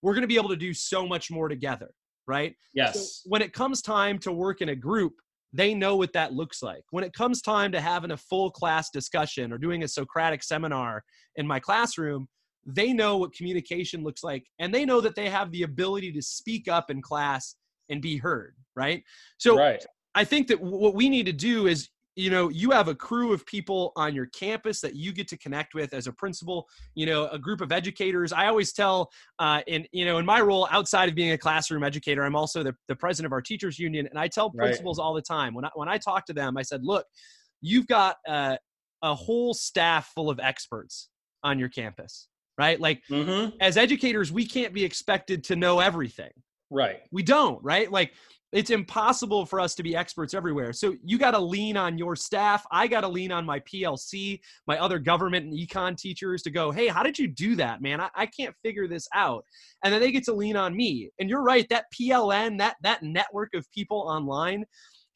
we're 0.00 0.14
going 0.14 0.22
to 0.22 0.28
be 0.28 0.36
able 0.36 0.48
to 0.48 0.56
do 0.56 0.72
so 0.72 1.06
much 1.06 1.30
more 1.30 1.48
together, 1.48 1.90
right? 2.26 2.54
yes 2.72 2.94
So 3.22 3.28
when 3.30 3.42
it 3.42 3.52
comes 3.52 3.82
time 3.82 4.18
to 4.20 4.32
work 4.32 4.62
in 4.62 4.70
a 4.70 4.74
group, 4.74 5.12
they 5.54 5.72
know 5.72 5.96
what 5.96 6.12
that 6.12 6.32
looks 6.32 6.62
like. 6.62 6.82
When 6.90 7.04
it 7.04 7.12
comes 7.12 7.40
time 7.40 7.72
to 7.72 7.80
having 7.80 8.10
a 8.10 8.16
full 8.16 8.50
class 8.50 8.90
discussion 8.90 9.52
or 9.52 9.58
doing 9.58 9.84
a 9.84 9.88
Socratic 9.88 10.42
seminar 10.42 11.02
in 11.36 11.46
my 11.46 11.60
classroom, 11.60 12.26
they 12.66 12.92
know 12.92 13.16
what 13.16 13.34
communication 13.34 14.02
looks 14.02 14.24
like 14.24 14.44
and 14.58 14.74
they 14.74 14.84
know 14.84 15.00
that 15.00 15.14
they 15.14 15.28
have 15.30 15.52
the 15.52 15.62
ability 15.62 16.10
to 16.12 16.22
speak 16.22 16.66
up 16.66 16.90
in 16.90 17.00
class 17.00 17.54
and 17.88 18.02
be 18.02 18.16
heard, 18.16 18.54
right? 18.74 19.02
So 19.38 19.56
right 19.56 19.84
I 20.14 20.24
think 20.24 20.46
that 20.48 20.60
what 20.60 20.94
we 20.94 21.08
need 21.08 21.26
to 21.26 21.32
do 21.32 21.66
is, 21.66 21.88
you 22.16 22.30
know, 22.30 22.48
you 22.48 22.70
have 22.70 22.88
a 22.88 22.94
crew 22.94 23.32
of 23.32 23.44
people 23.46 23.92
on 23.96 24.14
your 24.14 24.26
campus 24.26 24.80
that 24.80 24.94
you 24.94 25.12
get 25.12 25.26
to 25.28 25.38
connect 25.38 25.74
with 25.74 25.92
as 25.92 26.06
a 26.06 26.12
principal, 26.12 26.68
you 26.94 27.06
know, 27.06 27.26
a 27.28 27.38
group 27.38 27.60
of 27.60 27.72
educators. 27.72 28.32
I 28.32 28.46
always 28.46 28.72
tell, 28.72 29.10
uh, 29.38 29.62
in, 29.66 29.86
you 29.92 30.04
know, 30.04 30.18
in 30.18 30.26
my 30.26 30.40
role 30.40 30.68
outside 30.70 31.08
of 31.08 31.14
being 31.14 31.32
a 31.32 31.38
classroom 31.38 31.82
educator, 31.82 32.22
I'm 32.22 32.36
also 32.36 32.62
the, 32.62 32.74
the 32.88 32.94
president 32.94 33.26
of 33.26 33.32
our 33.32 33.42
teachers 33.42 33.78
union. 33.78 34.06
And 34.08 34.18
I 34.18 34.28
tell 34.28 34.52
Right. 34.54 34.66
principals 34.66 34.98
all 34.98 35.14
the 35.14 35.22
time 35.22 35.54
when 35.54 35.64
I, 35.64 35.70
when 35.74 35.88
I 35.88 35.98
talk 35.98 36.26
to 36.26 36.32
them, 36.32 36.56
I 36.56 36.62
said, 36.62 36.84
look, 36.84 37.06
you've 37.60 37.86
got 37.86 38.16
uh, 38.28 38.56
a 39.02 39.14
whole 39.14 39.52
staff 39.54 40.12
full 40.14 40.30
of 40.30 40.38
experts 40.38 41.08
on 41.42 41.58
your 41.58 41.68
campus, 41.68 42.28
right? 42.58 42.78
Like 42.78 43.02
mm-hmm. 43.10 43.56
as 43.60 43.76
educators, 43.76 44.30
we 44.30 44.46
can't 44.46 44.72
be 44.72 44.84
expected 44.84 45.42
to 45.44 45.56
know 45.56 45.80
everything 45.80 46.30
right. 46.74 47.00
We 47.10 47.22
don't 47.22 47.62
right? 47.62 47.90
Like 47.90 48.12
it's 48.54 48.70
impossible 48.70 49.46
for 49.46 49.58
us 49.58 49.74
to 49.74 49.82
be 49.82 49.96
experts 49.96 50.32
everywhere. 50.32 50.72
So 50.72 50.94
you 51.02 51.18
got 51.18 51.32
to 51.32 51.40
lean 51.40 51.76
on 51.76 51.98
your 51.98 52.14
staff. 52.14 52.64
I 52.70 52.86
got 52.86 53.00
to 53.00 53.08
lean 53.08 53.32
on 53.32 53.44
my 53.44 53.60
plc 53.60 54.40
my 54.66 54.78
other 54.78 54.98
government 54.98 55.46
and 55.46 55.54
econ 55.54 55.96
teachers 55.96 56.42
to 56.42 56.50
go 56.50 56.70
hey 56.70 56.86
how 56.86 57.02
did 57.02 57.18
you 57.18 57.26
do 57.26 57.56
that 57.56 57.82
man? 57.82 58.00
I, 58.00 58.10
I 58.14 58.26
can't 58.26 58.54
figure 58.62 58.86
this 58.86 59.08
out. 59.14 59.44
And 59.82 59.92
then 59.92 60.00
they 60.00 60.12
get 60.12 60.24
to 60.24 60.32
lean 60.32 60.56
on 60.56 60.76
me. 60.76 61.10
And 61.18 61.28
you're 61.28 61.42
right 61.42 61.66
that 61.70 61.86
pln 61.94 62.58
that 62.58 62.76
that 62.82 63.02
network 63.02 63.54
of 63.54 63.70
people 63.72 63.98
online 63.98 64.64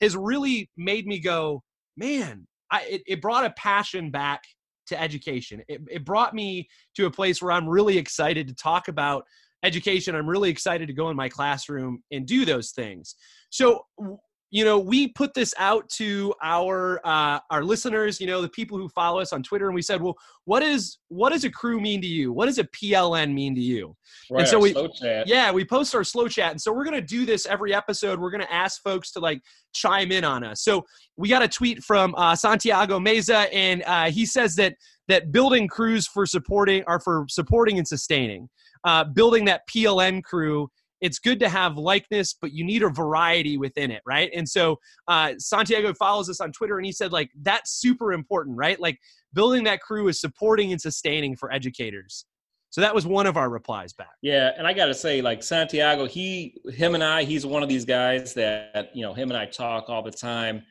has 0.01 0.17
really 0.17 0.71
made 0.77 1.07
me 1.07 1.21
go 1.21 1.63
man 1.97 2.47
I, 2.71 2.83
it, 2.83 3.03
it 3.07 3.23
brought 3.23 3.47
a 3.47 3.51
passion 3.51 4.11
back 4.11 4.43
to 4.89 5.01
education. 5.01 5.63
It, 5.69 5.81
it 5.91 6.05
brought 6.05 6.35
me 6.35 6.69
to 6.97 7.07
a 7.07 7.11
place 7.11 7.41
where 7.41 7.53
i'm 7.53 7.69
really 7.69 7.99
excited 7.99 8.49
to 8.49 8.55
talk 8.55 8.89
about 8.89 9.25
education 9.63 10.15
i'm 10.15 10.29
really 10.29 10.51
excited 10.51 10.87
to 10.87 10.95
go 10.95 11.11
in 11.11 11.17
my 11.17 11.29
classroom 11.29 12.03
and 12.13 12.27
do 12.27 12.45
those 12.45 12.71
things 12.71 13.17
so 13.51 13.83
you 14.51 14.65
know 14.65 14.79
we 14.79 15.09
put 15.09 15.35
this 15.35 15.53
out 15.59 15.89
to 15.89 16.33
our 16.43 17.01
uh, 17.05 17.39
our 17.51 17.63
listeners 17.63 18.21
you 18.21 18.27
know 18.27 18.41
the 18.41 18.49
people 18.49 18.79
who 18.79 18.89
follow 18.89 19.21
us 19.21 19.33
on 19.33 19.43
twitter 19.43 19.67
and 19.67 19.75
we 19.75 19.83
said 19.83 20.01
well 20.01 20.17
what 20.45 20.63
is 20.63 20.99
what 21.09 21.31
does 21.31 21.45
a 21.45 21.51
crew 21.51 21.81
mean 21.81 22.01
to 22.01 22.07
you 22.07 22.33
what 22.33 22.47
does 22.47 22.59
a 22.59 22.65
pln 22.65 23.33
mean 23.35 23.55
to 23.55 23.61
you 23.61 23.95
right 24.31 24.41
and 24.41 24.49
so 24.49 24.59
we- 24.59 24.73
slow 24.73 24.89
chat. 24.89 25.27
yeah, 25.27 25.51
we 25.51 25.65
post 25.65 25.95
our 25.95 26.05
slow 26.05 26.29
chat. 26.29 26.53
And 26.53 26.61
so 26.61 26.73
we're 26.73 26.85
going 26.85 27.01
to 27.01 27.07
do 27.07 27.27
this 27.27 27.47
every 27.47 27.75
episode. 27.75 28.19
We're 28.19 28.31
going 28.31 28.43
to 28.43 28.53
ask 28.53 28.83
folks 28.83 29.13
to 29.13 29.21
like 29.21 29.41
chime 29.73 30.13
in 30.13 30.25
on 30.25 30.45
us. 30.45 30.63
So 30.63 30.85
we 31.17 31.29
got 31.29 31.43
a 31.43 31.49
tweet 31.49 31.83
from 31.83 32.15
uh, 32.17 32.35
Santiago 32.35 32.99
Meza, 32.99 33.49
and 33.53 33.83
uh, 33.87 34.11
he 34.11 34.27
says 34.27 34.55
that 34.57 34.75
that 35.09 35.33
building 35.33 35.69
crews 35.69 36.07
for 36.07 36.27
supporting 36.27 36.85
are 36.87 37.01
for 37.01 37.27
supporting 37.29 37.79
and 37.79 37.89
sustaining. 37.89 38.49
Uh, 38.85 39.05
building 39.05 39.45
that 39.47 39.63
PLN 39.69 40.23
crew, 40.23 40.71
it's 41.01 41.19
good 41.19 41.41
to 41.41 41.49
have 41.49 41.77
likeness, 41.77 42.35
but 42.41 42.53
you 42.53 42.65
need 42.65 42.83
a 42.83 42.89
variety 42.89 43.57
within 43.57 43.91
it, 43.91 44.03
right? 44.07 44.31
And 44.35 44.49
so 44.49 44.79
uh, 45.07 45.33
Santiago 45.39 45.95
follows 45.95 46.29
us 46.29 46.41
on 46.41 46.53
Twitter, 46.53 46.77
and 46.77 46.87
he 46.87 46.93
said 46.93 47.13
like 47.13 47.31
that's 47.43 47.73
super 47.73 48.13
important, 48.13 48.57
right? 48.57 48.79
Like 48.79 48.99
building 49.33 49.65
that 49.65 49.81
crew 49.81 50.09
is 50.09 50.21
supporting 50.21 50.73
and 50.73 50.81
sustaining 50.81 51.37
for 51.37 51.53
educators. 51.53 52.25
So 52.71 52.83
that 52.83 52.95
was 52.95 53.07
one 53.07 53.27
of 53.27 53.37
our 53.39 53.49
replies 53.49 53.95
back. 53.95 54.11
Yeah, 54.21 54.53
and 54.59 54.67
I 54.67 54.75
got 54.75 54.87
to 54.87 54.95
say, 54.95 55.23
like 55.23 55.43
Santiago, 55.43 56.07
he, 56.07 56.61
him, 56.71 56.95
and 56.95 57.03
I, 57.03 57.25
he's 57.25 57.47
one 57.47 57.63
of 57.63 57.69
these 57.69 57.87
guys 57.87 58.35
that 58.35 58.91
you 58.95 59.03
know, 59.03 59.15
him 59.15 59.31
and 59.31 59.39
I 59.39 59.47
talk 59.47 59.89
all 59.89 60.03
the 60.03 60.11
time. 60.11 60.63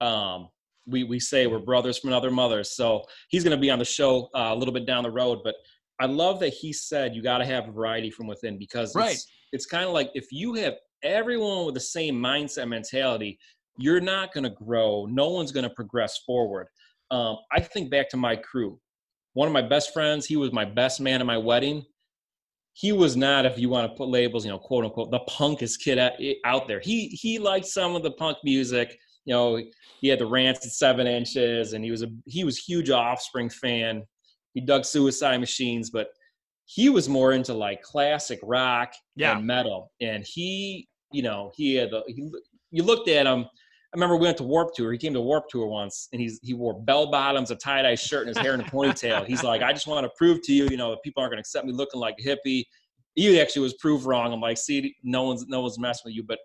Um, 0.00 0.48
we 0.86 1.04
we 1.04 1.18
say 1.20 1.46
we're 1.46 1.58
brothers 1.58 1.98
from 1.98 2.08
another 2.08 2.30
mother, 2.30 2.62
so 2.64 3.02
he's 3.28 3.42
going 3.44 3.56
to 3.56 3.60
be 3.60 3.70
on 3.70 3.78
the 3.78 3.84
show 3.84 4.28
uh, 4.34 4.50
a 4.52 4.54
little 4.54 4.74
bit 4.74 4.86
down 4.86 5.02
the 5.02 5.10
road. 5.10 5.40
But 5.44 5.54
I 6.00 6.06
love 6.06 6.40
that 6.40 6.50
he 6.50 6.72
said 6.72 7.14
you 7.14 7.22
got 7.22 7.38
to 7.38 7.44
have 7.46 7.66
variety 7.66 8.10
from 8.10 8.26
within 8.26 8.58
because 8.58 8.94
Right. 8.94 9.14
it's, 9.14 9.26
it's 9.52 9.66
kind 9.66 9.84
of 9.84 9.92
like 9.92 10.10
if 10.14 10.26
you 10.30 10.54
have 10.54 10.74
everyone 11.02 11.64
with 11.66 11.74
the 11.74 11.80
same 11.80 12.16
mindset 12.16 12.68
mentality, 12.68 13.38
you're 13.78 14.00
not 14.00 14.32
going 14.32 14.44
to 14.44 14.50
grow. 14.50 15.06
No 15.06 15.30
one's 15.30 15.52
going 15.52 15.64
to 15.64 15.70
progress 15.70 16.18
forward. 16.26 16.68
Um, 17.10 17.36
I 17.52 17.60
think 17.60 17.90
back 17.90 18.08
to 18.10 18.16
my 18.16 18.36
crew. 18.36 18.78
One 19.34 19.46
of 19.46 19.52
my 19.52 19.62
best 19.62 19.92
friends, 19.92 20.26
he 20.26 20.36
was 20.36 20.52
my 20.52 20.64
best 20.64 21.00
man 21.00 21.20
at 21.20 21.26
my 21.26 21.38
wedding. 21.38 21.84
He 22.72 22.92
was 22.92 23.16
not, 23.16 23.46
if 23.46 23.58
you 23.58 23.68
want 23.70 23.90
to 23.90 23.96
put 23.96 24.08
labels, 24.08 24.44
you 24.44 24.50
know, 24.50 24.58
quote 24.58 24.84
unquote, 24.84 25.10
the 25.10 25.20
punkest 25.20 25.80
kid 25.80 25.98
out, 25.98 26.12
out 26.44 26.68
there. 26.68 26.80
He 26.80 27.08
he 27.08 27.38
liked 27.38 27.66
some 27.66 27.96
of 27.96 28.02
the 28.02 28.10
punk 28.10 28.38
music. 28.44 28.98
You 29.26 29.34
know, 29.34 29.60
he 30.00 30.08
had 30.08 30.18
the 30.18 30.26
Rancid 30.26 30.72
Seven 30.72 31.06
Inches, 31.06 31.72
and 31.74 31.84
he 31.84 31.90
was 31.90 32.02
a 32.02 32.08
he 32.26 32.44
was 32.44 32.56
huge 32.56 32.88
Offspring 32.90 33.50
fan. 33.50 34.02
He 34.54 34.60
dug 34.62 34.84
Suicide 34.86 35.38
Machines, 35.38 35.90
but 35.90 36.08
he 36.64 36.88
was 36.88 37.08
more 37.08 37.32
into 37.32 37.52
like 37.52 37.82
classic 37.82 38.40
rock 38.42 38.92
Yeah. 39.14 39.36
and 39.36 39.46
metal. 39.46 39.92
And 40.00 40.24
he, 40.26 40.88
you 41.12 41.22
know, 41.22 41.52
he 41.54 41.74
had 41.74 41.90
the 41.90 42.02
he, 42.06 42.30
you 42.70 42.82
looked 42.82 43.08
at 43.08 43.26
him. 43.26 43.44
I 43.44 43.96
remember 43.96 44.16
we 44.16 44.22
went 44.26 44.36
to 44.38 44.42
Warp 44.44 44.74
Tour. 44.74 44.92
He 44.92 44.98
came 44.98 45.14
to 45.14 45.20
Warp 45.20 45.48
Tour 45.48 45.66
once, 45.66 46.08
and 46.12 46.20
he's 46.20 46.38
he 46.42 46.54
wore 46.54 46.74
bell 46.80 47.10
bottoms, 47.10 47.50
a 47.50 47.56
tie 47.56 47.82
dye 47.82 47.94
shirt, 47.94 48.26
and 48.26 48.36
his 48.36 48.38
hair 48.38 48.54
in 48.54 48.60
a 48.60 48.64
ponytail. 48.64 49.26
He's 49.26 49.42
like, 49.42 49.62
I 49.62 49.72
just 49.72 49.86
want 49.86 50.04
to 50.04 50.10
prove 50.16 50.42
to 50.42 50.52
you, 50.52 50.68
you 50.68 50.76
know, 50.76 50.90
that 50.90 51.02
people 51.02 51.20
aren't 51.22 51.32
going 51.32 51.38
to 51.38 51.40
accept 51.40 51.66
me 51.66 51.72
looking 51.72 52.00
like 52.00 52.16
a 52.20 52.22
hippie. 52.22 52.64
He 53.14 53.40
actually 53.40 53.62
was 53.62 53.74
proved 53.74 54.04
wrong. 54.04 54.32
I'm 54.32 54.40
like, 54.40 54.58
see, 54.58 54.94
no 55.02 55.24
one's 55.24 55.46
no 55.48 55.62
one's 55.62 55.78
messing 55.78 56.02
with 56.06 56.14
you. 56.14 56.22
But 56.22 56.38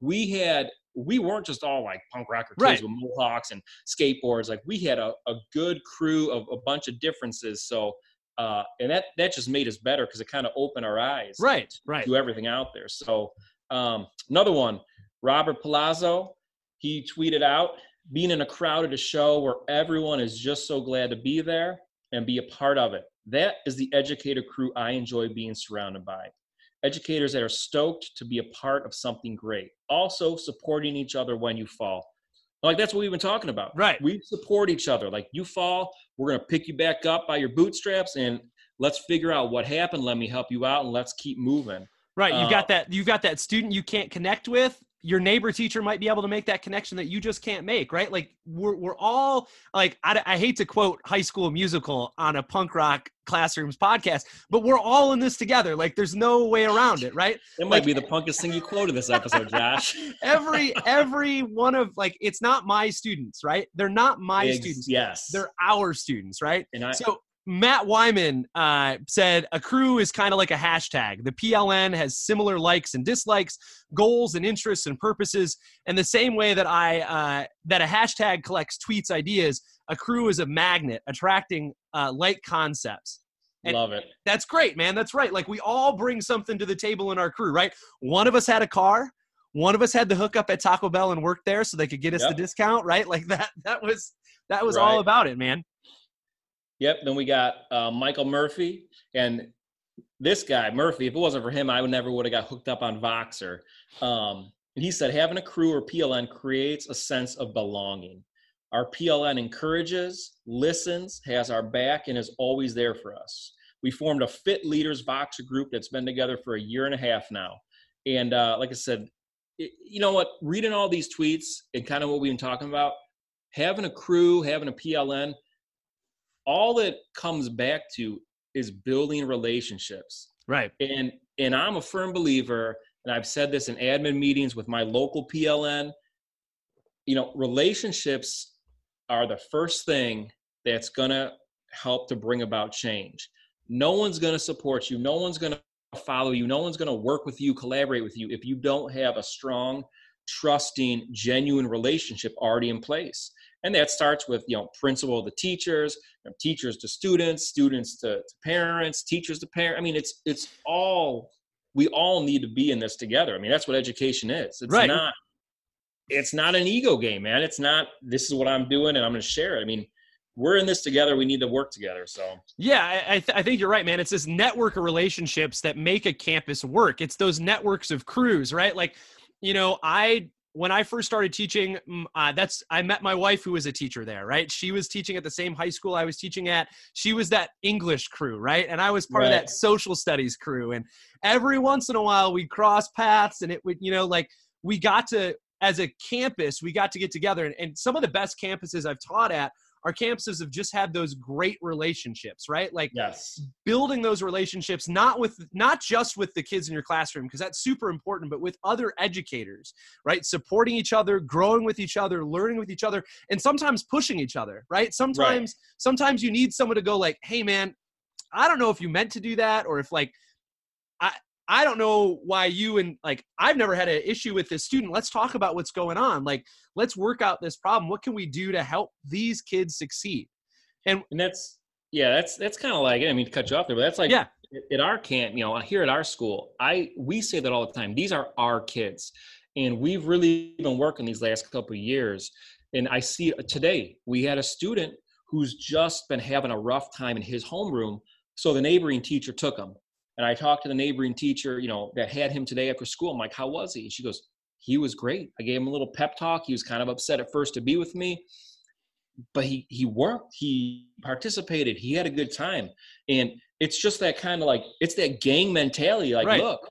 we 0.00 0.30
had 0.30 0.68
we 0.94 1.18
weren't 1.18 1.46
just 1.46 1.62
all 1.62 1.82
like 1.84 2.00
punk 2.12 2.28
rocker 2.30 2.54
kids 2.54 2.62
Right. 2.64 2.82
with 2.82 2.90
mohawks 2.94 3.50
and 3.52 3.62
skateboards. 3.86 4.48
Like 4.48 4.62
we 4.66 4.78
had 4.80 4.98
a, 4.98 5.12
a 5.26 5.34
good 5.52 5.80
crew 5.84 6.30
of 6.30 6.46
a 6.52 6.56
bunch 6.66 6.88
of 6.88 6.98
differences. 7.00 7.64
So 7.64 7.92
uh, 8.38 8.62
and 8.80 8.90
that 8.90 9.04
that 9.18 9.32
just 9.34 9.48
made 9.48 9.68
us 9.68 9.76
better 9.76 10.06
because 10.06 10.20
it 10.20 10.28
kind 10.28 10.46
of 10.46 10.52
opened 10.56 10.86
our 10.86 10.98
eyes 10.98 11.36
Right. 11.38 11.72
Right. 11.84 12.04
to 12.06 12.16
everything 12.16 12.46
out 12.46 12.68
there. 12.72 12.88
So 12.88 13.32
um, 13.70 14.06
another 14.30 14.52
one, 14.52 14.80
Robert 15.22 15.60
Palazzo, 15.62 16.34
he 16.78 17.06
tweeted 17.16 17.42
out, 17.42 17.72
being 18.12 18.30
in 18.30 18.40
a 18.40 18.46
crowd 18.46 18.84
at 18.86 18.92
a 18.94 18.96
show 18.96 19.40
where 19.40 19.56
everyone 19.68 20.18
is 20.20 20.38
just 20.38 20.66
so 20.66 20.80
glad 20.80 21.10
to 21.10 21.16
be 21.16 21.40
there 21.42 21.78
and 22.12 22.24
be 22.26 22.38
a 22.38 22.42
part 22.44 22.78
of 22.78 22.94
it. 22.94 23.04
That 23.26 23.56
is 23.66 23.76
the 23.76 23.88
educator 23.92 24.42
crew 24.42 24.72
I 24.74 24.92
enjoy 24.92 25.28
being 25.28 25.54
surrounded 25.54 26.04
by. 26.04 26.28
Educators 26.82 27.32
that 27.32 27.42
are 27.42 27.48
stoked 27.48 28.10
to 28.16 28.24
be 28.24 28.38
a 28.38 28.44
part 28.44 28.86
of 28.86 28.94
something 28.94 29.36
great. 29.36 29.68
Also 29.88 30.36
supporting 30.36 30.96
each 30.96 31.14
other 31.14 31.36
when 31.36 31.56
you 31.56 31.66
fall. 31.66 32.06
Like 32.62 32.78
that's 32.78 32.92
what 32.94 33.00
we've 33.00 33.10
been 33.10 33.20
talking 33.20 33.50
about. 33.50 33.72
Right. 33.76 34.00
We 34.02 34.20
support 34.22 34.70
each 34.70 34.88
other. 34.88 35.10
Like 35.10 35.28
you 35.32 35.44
fall, 35.44 35.90
we're 36.16 36.32
gonna 36.32 36.44
pick 36.44 36.68
you 36.68 36.76
back 36.76 37.06
up 37.06 37.26
by 37.26 37.36
your 37.36 37.50
bootstraps 37.50 38.16
and 38.16 38.40
let's 38.78 39.04
figure 39.08 39.32
out 39.32 39.50
what 39.50 39.66
happened. 39.66 40.04
Let 40.04 40.16
me 40.16 40.26
help 40.28 40.46
you 40.50 40.64
out 40.64 40.84
and 40.84 40.92
let's 40.92 41.12
keep 41.14 41.38
moving. 41.38 41.86
Right. 42.16 42.32
You've 42.34 42.44
Uh, 42.44 42.50
got 42.50 42.68
that. 42.68 42.92
You've 42.92 43.06
got 43.06 43.22
that 43.22 43.40
student 43.40 43.72
you 43.72 43.82
can't 43.82 44.10
connect 44.10 44.48
with. 44.48 44.78
Your 45.02 45.18
neighbor 45.20 45.50
teacher 45.50 45.80
might 45.80 45.98
be 45.98 46.08
able 46.08 46.20
to 46.22 46.28
make 46.28 46.44
that 46.46 46.60
connection 46.60 46.96
that 46.98 47.06
you 47.06 47.20
just 47.20 47.40
can't 47.42 47.64
make. 47.64 47.92
Right. 47.92 48.12
Like 48.12 48.34
we're 48.46 48.74
we're 48.76 48.96
all 48.98 49.48
like 49.72 49.96
I, 50.04 50.20
I 50.26 50.36
hate 50.36 50.56
to 50.56 50.66
quote 50.66 51.00
High 51.06 51.22
School 51.22 51.50
Musical 51.50 52.12
on 52.18 52.36
a 52.36 52.42
punk 52.42 52.74
rock 52.74 53.08
classrooms 53.26 53.76
podcast, 53.76 54.24
but 54.50 54.62
we're 54.62 54.78
all 54.78 55.12
in 55.12 55.18
this 55.18 55.36
together. 55.38 55.74
Like 55.74 55.96
there's 55.96 56.14
no 56.14 56.46
way 56.46 56.64
around 56.66 57.02
it. 57.02 57.14
Right. 57.14 57.38
it 57.58 57.64
might 57.64 57.76
Like- 57.78 57.84
be 57.86 57.92
the 57.94 58.02
punkest 58.02 58.40
thing 58.42 58.52
you 58.52 58.60
quoted 58.60 58.94
this 58.94 59.08
episode, 59.08 59.48
Josh. 59.48 59.96
Every 60.22 60.74
every 60.84 61.40
one 61.40 61.74
of 61.74 61.96
like 61.96 62.16
it's 62.20 62.42
not 62.42 62.66
my 62.66 62.90
students. 62.90 63.42
Right. 63.42 63.68
They're 63.74 63.88
not 63.88 64.20
my 64.20 64.46
Ex- 64.48 64.56
students. 64.58 64.88
Yes. 64.88 65.28
They're 65.32 65.50
our 65.62 65.94
students. 65.94 66.42
Right. 66.42 66.66
and 66.74 66.84
I, 66.84 66.92
So 66.92 67.18
Matt 67.46 67.86
Wyman 67.86 68.46
uh, 68.54 68.96
said 69.08 69.46
a 69.52 69.58
crew 69.58 69.98
is 69.98 70.12
kind 70.12 70.32
of 70.32 70.38
like 70.38 70.50
a 70.50 70.56
hashtag. 70.56 71.24
The 71.24 71.32
PLN 71.32 71.94
has 71.94 72.18
similar 72.18 72.58
likes 72.58 72.94
and 72.94 73.04
dislikes, 73.04 73.58
goals 73.94 74.34
and 74.34 74.44
interests 74.44 74.86
and 74.86 74.98
purposes. 74.98 75.56
And 75.86 75.96
the 75.96 76.04
same 76.04 76.36
way 76.36 76.54
that 76.54 76.66
I 76.66 77.00
uh, 77.00 77.46
that 77.66 77.80
a 77.80 77.86
hashtag 77.86 78.44
collects 78.44 78.78
tweets, 78.78 79.10
ideas, 79.10 79.62
a 79.88 79.96
crew 79.96 80.28
is 80.28 80.38
a 80.38 80.46
magnet 80.46 81.02
attracting 81.08 81.72
uh, 81.94 82.12
like 82.14 82.40
concepts. 82.46 83.20
and- 83.64 83.74
love 83.74 83.92
it. 83.92 84.04
That's 84.26 84.44
great, 84.44 84.76
man. 84.76 84.94
That's 84.94 85.14
right. 85.14 85.32
Like 85.32 85.48
we 85.48 85.60
all 85.60 85.96
bring 85.96 86.20
something 86.20 86.58
to 86.58 86.66
the 86.66 86.76
table 86.76 87.10
in 87.10 87.18
our 87.18 87.30
crew, 87.30 87.52
right? 87.52 87.72
One 88.00 88.26
of 88.26 88.34
us 88.34 88.46
had 88.46 88.62
a 88.62 88.66
car. 88.68 89.10
One 89.52 89.74
of 89.74 89.82
us 89.82 89.92
had 89.92 90.08
the 90.08 90.14
hookup 90.14 90.48
at 90.50 90.60
Taco 90.60 90.88
Bell 90.88 91.10
and 91.10 91.22
worked 91.22 91.44
there 91.46 91.64
so 91.64 91.76
they 91.76 91.88
could 91.88 92.00
get 92.02 92.14
us 92.14 92.20
Yep. 92.22 92.30
the 92.30 92.36
discount, 92.36 92.84
right? 92.84 93.06
Like 93.08 93.26
that. 93.26 93.48
That 93.64 93.82
was 93.82 94.12
that 94.50 94.64
was 94.64 94.76
all 94.76 95.00
about 95.00 95.26
it, 95.26 95.36
man. 95.38 95.64
Yep. 96.80 97.00
Then 97.04 97.14
we 97.14 97.24
got 97.24 97.54
uh, 97.70 97.90
Michael 97.90 98.24
Murphy, 98.24 98.86
and 99.14 99.48
this 100.18 100.42
guy 100.42 100.70
Murphy. 100.70 101.06
If 101.06 101.14
it 101.14 101.18
wasn't 101.18 101.44
for 101.44 101.50
him, 101.50 101.70
I 101.70 101.80
would 101.80 101.90
never 101.90 102.10
would 102.10 102.26
have 102.26 102.32
got 102.32 102.48
hooked 102.48 102.68
up 102.68 102.82
on 102.82 103.00
Voxer. 103.00 103.60
Um, 104.02 104.50
and 104.76 104.84
he 104.84 104.90
said 104.90 105.12
having 105.12 105.36
a 105.36 105.42
crew 105.42 105.72
or 105.72 105.82
PLN 105.82 106.28
creates 106.28 106.88
a 106.88 106.94
sense 106.94 107.36
of 107.36 107.54
belonging. 107.54 108.24
Our 108.72 108.90
PLN 108.90 109.38
encourages, 109.38 110.38
listens, 110.46 111.20
has 111.26 111.50
our 111.50 111.62
back, 111.62 112.08
and 112.08 112.16
is 112.16 112.34
always 112.38 112.74
there 112.74 112.94
for 112.94 113.14
us. 113.14 113.52
We 113.82 113.90
formed 113.90 114.22
a 114.22 114.28
Fit 114.28 114.64
Leaders 114.64 115.04
Voxer 115.04 115.44
group 115.46 115.68
that's 115.72 115.88
been 115.88 116.06
together 116.06 116.38
for 116.44 116.54
a 116.54 116.60
year 116.60 116.86
and 116.86 116.94
a 116.94 116.98
half 116.98 117.26
now. 117.30 117.58
And 118.06 118.32
uh, 118.32 118.56
like 118.58 118.70
I 118.70 118.74
said, 118.74 119.06
it, 119.58 119.72
you 119.84 120.00
know 120.00 120.12
what? 120.12 120.28
Reading 120.40 120.72
all 120.72 120.88
these 120.88 121.14
tweets 121.14 121.62
and 121.74 121.86
kind 121.86 122.04
of 122.04 122.10
what 122.10 122.20
we've 122.20 122.30
been 122.30 122.38
talking 122.38 122.68
about, 122.68 122.92
having 123.50 123.84
a 123.84 123.90
crew, 123.90 124.42
having 124.42 124.68
a 124.68 124.72
PLN, 124.72 125.34
all 126.50 126.80
it 126.80 126.96
comes 127.14 127.48
back 127.48 127.82
to 127.94 128.20
is 128.54 128.70
building 128.70 129.24
relationships. 129.26 130.32
Right. 130.48 130.72
and 130.80 131.12
and 131.38 131.54
i'm 131.54 131.76
a 131.76 131.82
firm 131.82 132.12
believer 132.12 132.76
and 133.04 133.14
i've 133.14 133.26
said 133.26 133.52
this 133.52 133.68
in 133.68 133.76
admin 133.76 134.18
meetings 134.18 134.56
with 134.56 134.66
my 134.66 134.82
local 134.82 135.28
pln 135.32 135.92
you 137.06 137.14
know 137.14 137.30
relationships 137.36 138.56
are 139.08 139.28
the 139.28 139.38
first 139.52 139.86
thing 139.86 140.30
that's 140.64 140.88
going 140.88 141.10
to 141.10 141.32
help 141.72 142.08
to 142.08 142.16
bring 142.16 142.42
about 142.42 142.72
change. 142.72 143.28
No 143.68 143.92
one's 143.92 144.18
going 144.18 144.32
to 144.32 144.38
support 144.38 144.90
you. 144.90 144.98
No 144.98 145.16
one's 145.16 145.38
going 145.38 145.52
to 145.52 146.00
follow 146.00 146.32
you. 146.32 146.46
No 146.46 146.58
one's 146.58 146.76
going 146.76 146.88
to 146.88 146.94
work 146.94 147.26
with 147.26 147.40
you 147.40 147.54
collaborate 147.54 148.02
with 148.02 148.16
you 148.16 148.28
if 148.30 148.44
you 148.44 148.56
don't 148.56 148.92
have 148.92 149.16
a 149.16 149.22
strong 149.22 149.84
trusting 150.28 151.08
genuine 151.12 151.66
relationship 151.66 152.32
already 152.38 152.68
in 152.68 152.80
place 152.80 153.32
and 153.64 153.74
that 153.74 153.90
starts 153.90 154.28
with 154.28 154.44
you 154.48 154.56
know 154.56 154.68
principal 154.78 155.24
to 155.24 155.30
teachers 155.38 155.96
you 156.24 156.30
know, 156.30 156.34
teachers 156.40 156.76
to 156.78 156.88
students 156.88 157.46
students 157.48 157.96
to, 157.98 158.16
to 158.16 158.34
parents 158.44 159.02
teachers 159.02 159.38
to 159.38 159.46
parents 159.48 159.78
i 159.78 159.82
mean 159.82 159.96
it's 159.96 160.22
it's 160.26 160.48
all 160.66 161.30
we 161.74 161.86
all 161.88 162.22
need 162.22 162.42
to 162.42 162.48
be 162.48 162.70
in 162.70 162.78
this 162.78 162.96
together 162.96 163.34
i 163.34 163.38
mean 163.38 163.50
that's 163.50 163.68
what 163.68 163.76
education 163.76 164.30
is 164.30 164.60
it's 164.62 164.72
Right. 164.72 164.88
not 164.88 165.12
it's 166.08 166.34
not 166.34 166.54
an 166.54 166.66
ego 166.66 166.96
game 166.96 167.22
man 167.22 167.42
it's 167.42 167.60
not 167.60 167.88
this 168.02 168.24
is 168.24 168.34
what 168.34 168.48
i'm 168.48 168.68
doing 168.68 168.96
and 168.96 169.04
i'm 169.04 169.12
going 169.12 169.20
to 169.22 169.26
share 169.26 169.58
it 169.58 169.62
i 169.62 169.64
mean 169.64 169.86
we're 170.36 170.56
in 170.56 170.64
this 170.66 170.82
together 170.82 171.16
we 171.16 171.24
need 171.24 171.40
to 171.40 171.48
work 171.48 171.70
together 171.70 172.06
so 172.06 172.22
Yeah, 172.56 173.02
I, 173.06 173.18
th- 173.20 173.36
I 173.36 173.42
think 173.42 173.60
you're 173.60 173.68
right, 173.68 173.84
man. 173.84 173.98
It's 174.00 174.10
this 174.10 174.26
network 174.28 174.76
of 174.76 174.84
relationships 174.84 175.60
that 175.62 175.76
make 175.76 176.06
a 176.06 176.12
campus 176.14 176.64
work. 176.64 177.00
It's 177.00 177.16
those 177.16 177.40
networks 177.40 177.90
of 177.90 178.06
crews, 178.06 178.52
right? 178.54 178.74
Like, 178.74 178.94
you 179.42 179.52
know, 179.54 179.78
I 179.82 180.28
when 180.52 180.72
I 180.72 180.82
first 180.82 181.06
started 181.06 181.32
teaching, 181.32 181.78
mm, 181.88 182.04
uh, 182.14 182.32
that's 182.32 182.62
I 182.70 182.82
met 182.82 183.02
my 183.02 183.14
wife 183.14 183.44
who 183.44 183.52
was 183.52 183.66
a 183.66 183.72
teacher 183.72 184.04
there, 184.04 184.26
right? 184.26 184.50
She 184.50 184.72
was 184.72 184.88
teaching 184.88 185.16
at 185.16 185.22
the 185.22 185.30
same 185.30 185.54
high 185.54 185.68
school 185.68 185.94
I 185.94 186.04
was 186.04 186.16
teaching 186.16 186.48
at. 186.48 186.68
She 186.92 187.12
was 187.12 187.28
that 187.30 187.50
English 187.62 188.08
crew, 188.08 188.38
right? 188.38 188.66
And 188.68 188.80
I 188.80 188.90
was 188.90 189.06
part 189.06 189.24
of 189.24 189.30
that 189.30 189.50
social 189.50 189.94
studies 189.94 190.36
crew. 190.36 190.72
And 190.72 190.84
every 191.22 191.58
once 191.58 191.88
in 191.88 191.96
a 191.96 192.02
while, 192.02 192.32
we 192.32 192.46
cross 192.46 192.88
paths, 192.88 193.42
and 193.42 193.52
it 193.52 193.64
would, 193.64 193.76
you 193.80 193.92
know, 193.92 194.06
like 194.06 194.28
we 194.62 194.78
got 194.78 195.06
to 195.08 195.34
as 195.62 195.78
a 195.78 195.92
campus, 196.08 196.62
we 196.62 196.72
got 196.72 196.90
to 196.92 196.98
get 196.98 197.10
together. 197.10 197.44
And, 197.44 197.54
and 197.58 197.78
some 197.78 197.94
of 197.94 198.02
the 198.02 198.08
best 198.08 198.36
campuses 198.42 198.88
I've 198.88 198.98
taught 199.06 199.30
at 199.30 199.52
are 199.84 199.92
campuses 199.92 200.40
have 200.40 200.50
just 200.50 200.72
had 200.74 200.92
those 200.92 201.14
great 201.14 201.58
relationships, 201.62 202.48
right? 202.48 202.72
Like 202.72 202.90
yes. 202.94 203.40
building 203.64 204.02
those 204.02 204.22
relationships 204.22 204.88
not 204.88 205.18
with 205.18 205.38
not 205.52 205.80
just 205.80 206.16
with 206.16 206.32
the 206.34 206.42
kids 206.42 206.68
in 206.68 206.74
your 206.74 206.82
classroom 206.82 207.26
because 207.26 207.40
that's 207.40 207.62
super 207.62 207.90
important 207.90 208.30
but 208.30 208.40
with 208.40 208.56
other 208.64 208.92
educators 208.98 209.74
right? 210.04 210.24
Supporting 210.24 210.74
each 210.74 210.92
other 210.92 211.20
growing 211.20 211.64
with 211.64 211.78
each 211.78 211.96
other 211.96 212.24
learning 212.24 212.58
with 212.58 212.70
each 212.70 212.84
other 212.84 213.02
and 213.30 213.40
sometimes 213.40 213.84
pushing 213.84 214.18
each 214.18 214.36
other 214.36 214.64
right? 214.70 214.92
Sometimes 214.92 215.54
sometimes 215.78 216.22
you 216.22 216.30
need 216.30 216.52
someone 216.52 216.76
to 216.76 216.82
go 216.82 216.96
like 216.96 217.18
hey 217.22 217.42
man 217.42 217.74
i 218.32 218.46
don't 218.46 218.58
know 218.58 218.70
if 218.70 218.80
you 218.80 218.88
meant 218.88 219.10
to 219.10 219.20
do 219.20 219.34
that 219.34 219.66
or 219.66 219.78
if 219.78 219.90
like 219.90 220.12
i 221.00 221.10
i 221.50 221.64
don't 221.64 221.76
know 221.76 222.20
why 222.24 222.46
you 222.46 222.78
and 222.78 222.96
like 223.04 223.22
i've 223.38 223.56
never 223.58 223.74
had 223.74 223.88
an 223.88 224.00
issue 224.04 224.32
with 224.32 224.48
this 224.48 224.64
student. 224.64 224.92
Let's 224.92 225.10
talk 225.10 225.34
about 225.34 225.54
what's 225.54 225.72
going 225.72 225.98
on. 225.98 226.24
Like 226.24 226.46
let's 226.76 226.96
work 226.96 227.20
out 227.20 227.38
this 227.42 227.56
problem. 227.56 227.90
What 227.90 228.02
can 228.02 228.14
we 228.14 228.24
do 228.24 228.52
to 228.52 228.62
help 228.62 228.90
these 229.04 229.42
kids 229.42 229.76
succeed? 229.76 230.28
And 230.86 231.02
that's 231.10 231.58
yeah 231.92 232.10
that's 232.14 232.36
that's 232.36 232.56
kind 232.56 232.72
of 232.72 232.82
like 232.82 233.02
i 233.02 233.12
mean 233.12 233.26
to 233.26 233.32
cut 233.32 233.50
you 233.50 233.56
off 233.56 233.66
there 233.66 233.74
but 233.76 233.82
that's 233.82 233.98
like 233.98 234.10
Yeah. 234.12 234.26
at- 234.72 234.80
our 234.80 234.96
camp 234.96 235.34
you 235.36 235.40
know 235.44 235.58
here 235.58 235.82
at 235.82 235.88
our 235.88 236.04
school 236.04 236.52
i 236.60 236.90
we 236.96 237.20
say 237.20 237.40
that 237.40 237.52
all 237.52 237.66
the 237.66 237.72
time. 237.72 237.94
These 237.94 238.12
are 238.12 238.28
our 238.38 238.60
kids. 238.60 239.12
And 239.56 239.80
we've 239.80 240.06
really 240.06 240.54
been 240.58 240.78
working 240.78 241.04
these 241.04 241.20
last 241.20 241.50
couple 241.50 241.72
of 241.72 241.78
years. 241.94 242.30
And 242.74 242.88
i 242.88 243.00
see 243.00 243.32
uh, 243.32 243.42
today 243.48 243.96
we 244.06 244.22
had 244.22 244.38
a 244.38 244.42
student 244.42 244.94
who's 245.28 245.54
just 245.54 246.08
been 246.08 246.20
having 246.20 246.52
a 246.52 246.58
rough 246.58 246.88
time 246.96 247.16
in 247.16 247.22
his 247.22 247.44
homeroom 247.44 247.98
So 248.36 248.52
the 248.54 248.62
neighboring 248.62 249.02
teacher 249.02 249.32
took 249.32 249.56
him. 249.58 249.74
And 250.20 250.26
I 250.26 250.34
talked 250.34 250.64
to 250.64 250.68
the 250.68 250.74
neighboring 250.74 251.14
teacher, 251.14 251.58
you 251.60 251.68
know, 251.68 251.92
that 251.96 252.10
had 252.10 252.30
him 252.30 252.44
today 252.44 252.68
after 252.68 252.84
school. 252.84 253.10
I'm 253.10 253.16
like, 253.16 253.32
how 253.32 253.48
was 253.48 253.72
he? 253.72 253.84
And 253.84 253.90
she 253.92 254.02
goes, 254.02 254.20
he 254.58 254.76
was 254.76 254.94
great. 254.94 255.30
I 255.40 255.44
gave 255.44 255.58
him 255.58 255.66
a 255.66 255.70
little 255.70 255.86
pep 255.86 256.14
talk. 256.18 256.42
He 256.44 256.52
was 256.52 256.62
kind 256.62 256.82
of 256.82 256.90
upset 256.90 257.20
at 257.20 257.32
first 257.32 257.54
to 257.54 257.62
be 257.62 257.78
with 257.78 257.94
me, 257.94 258.22
but 259.32 259.44
he 259.44 259.66
he 259.70 259.86
worked. 259.86 260.34
He 260.34 260.88
participated. 261.00 261.78
He 261.78 261.94
had 261.94 262.04
a 262.04 262.10
good 262.10 262.34
time. 262.36 262.68
And 263.08 263.30
it's 263.60 263.80
just 263.80 263.98
that 264.00 264.18
kind 264.18 264.42
of 264.42 264.46
like 264.46 264.62
it's 264.82 264.94
that 264.96 265.22
gang 265.22 265.54
mentality. 265.54 266.14
Like, 266.14 266.26
Right. 266.26 266.42
look, 266.42 266.68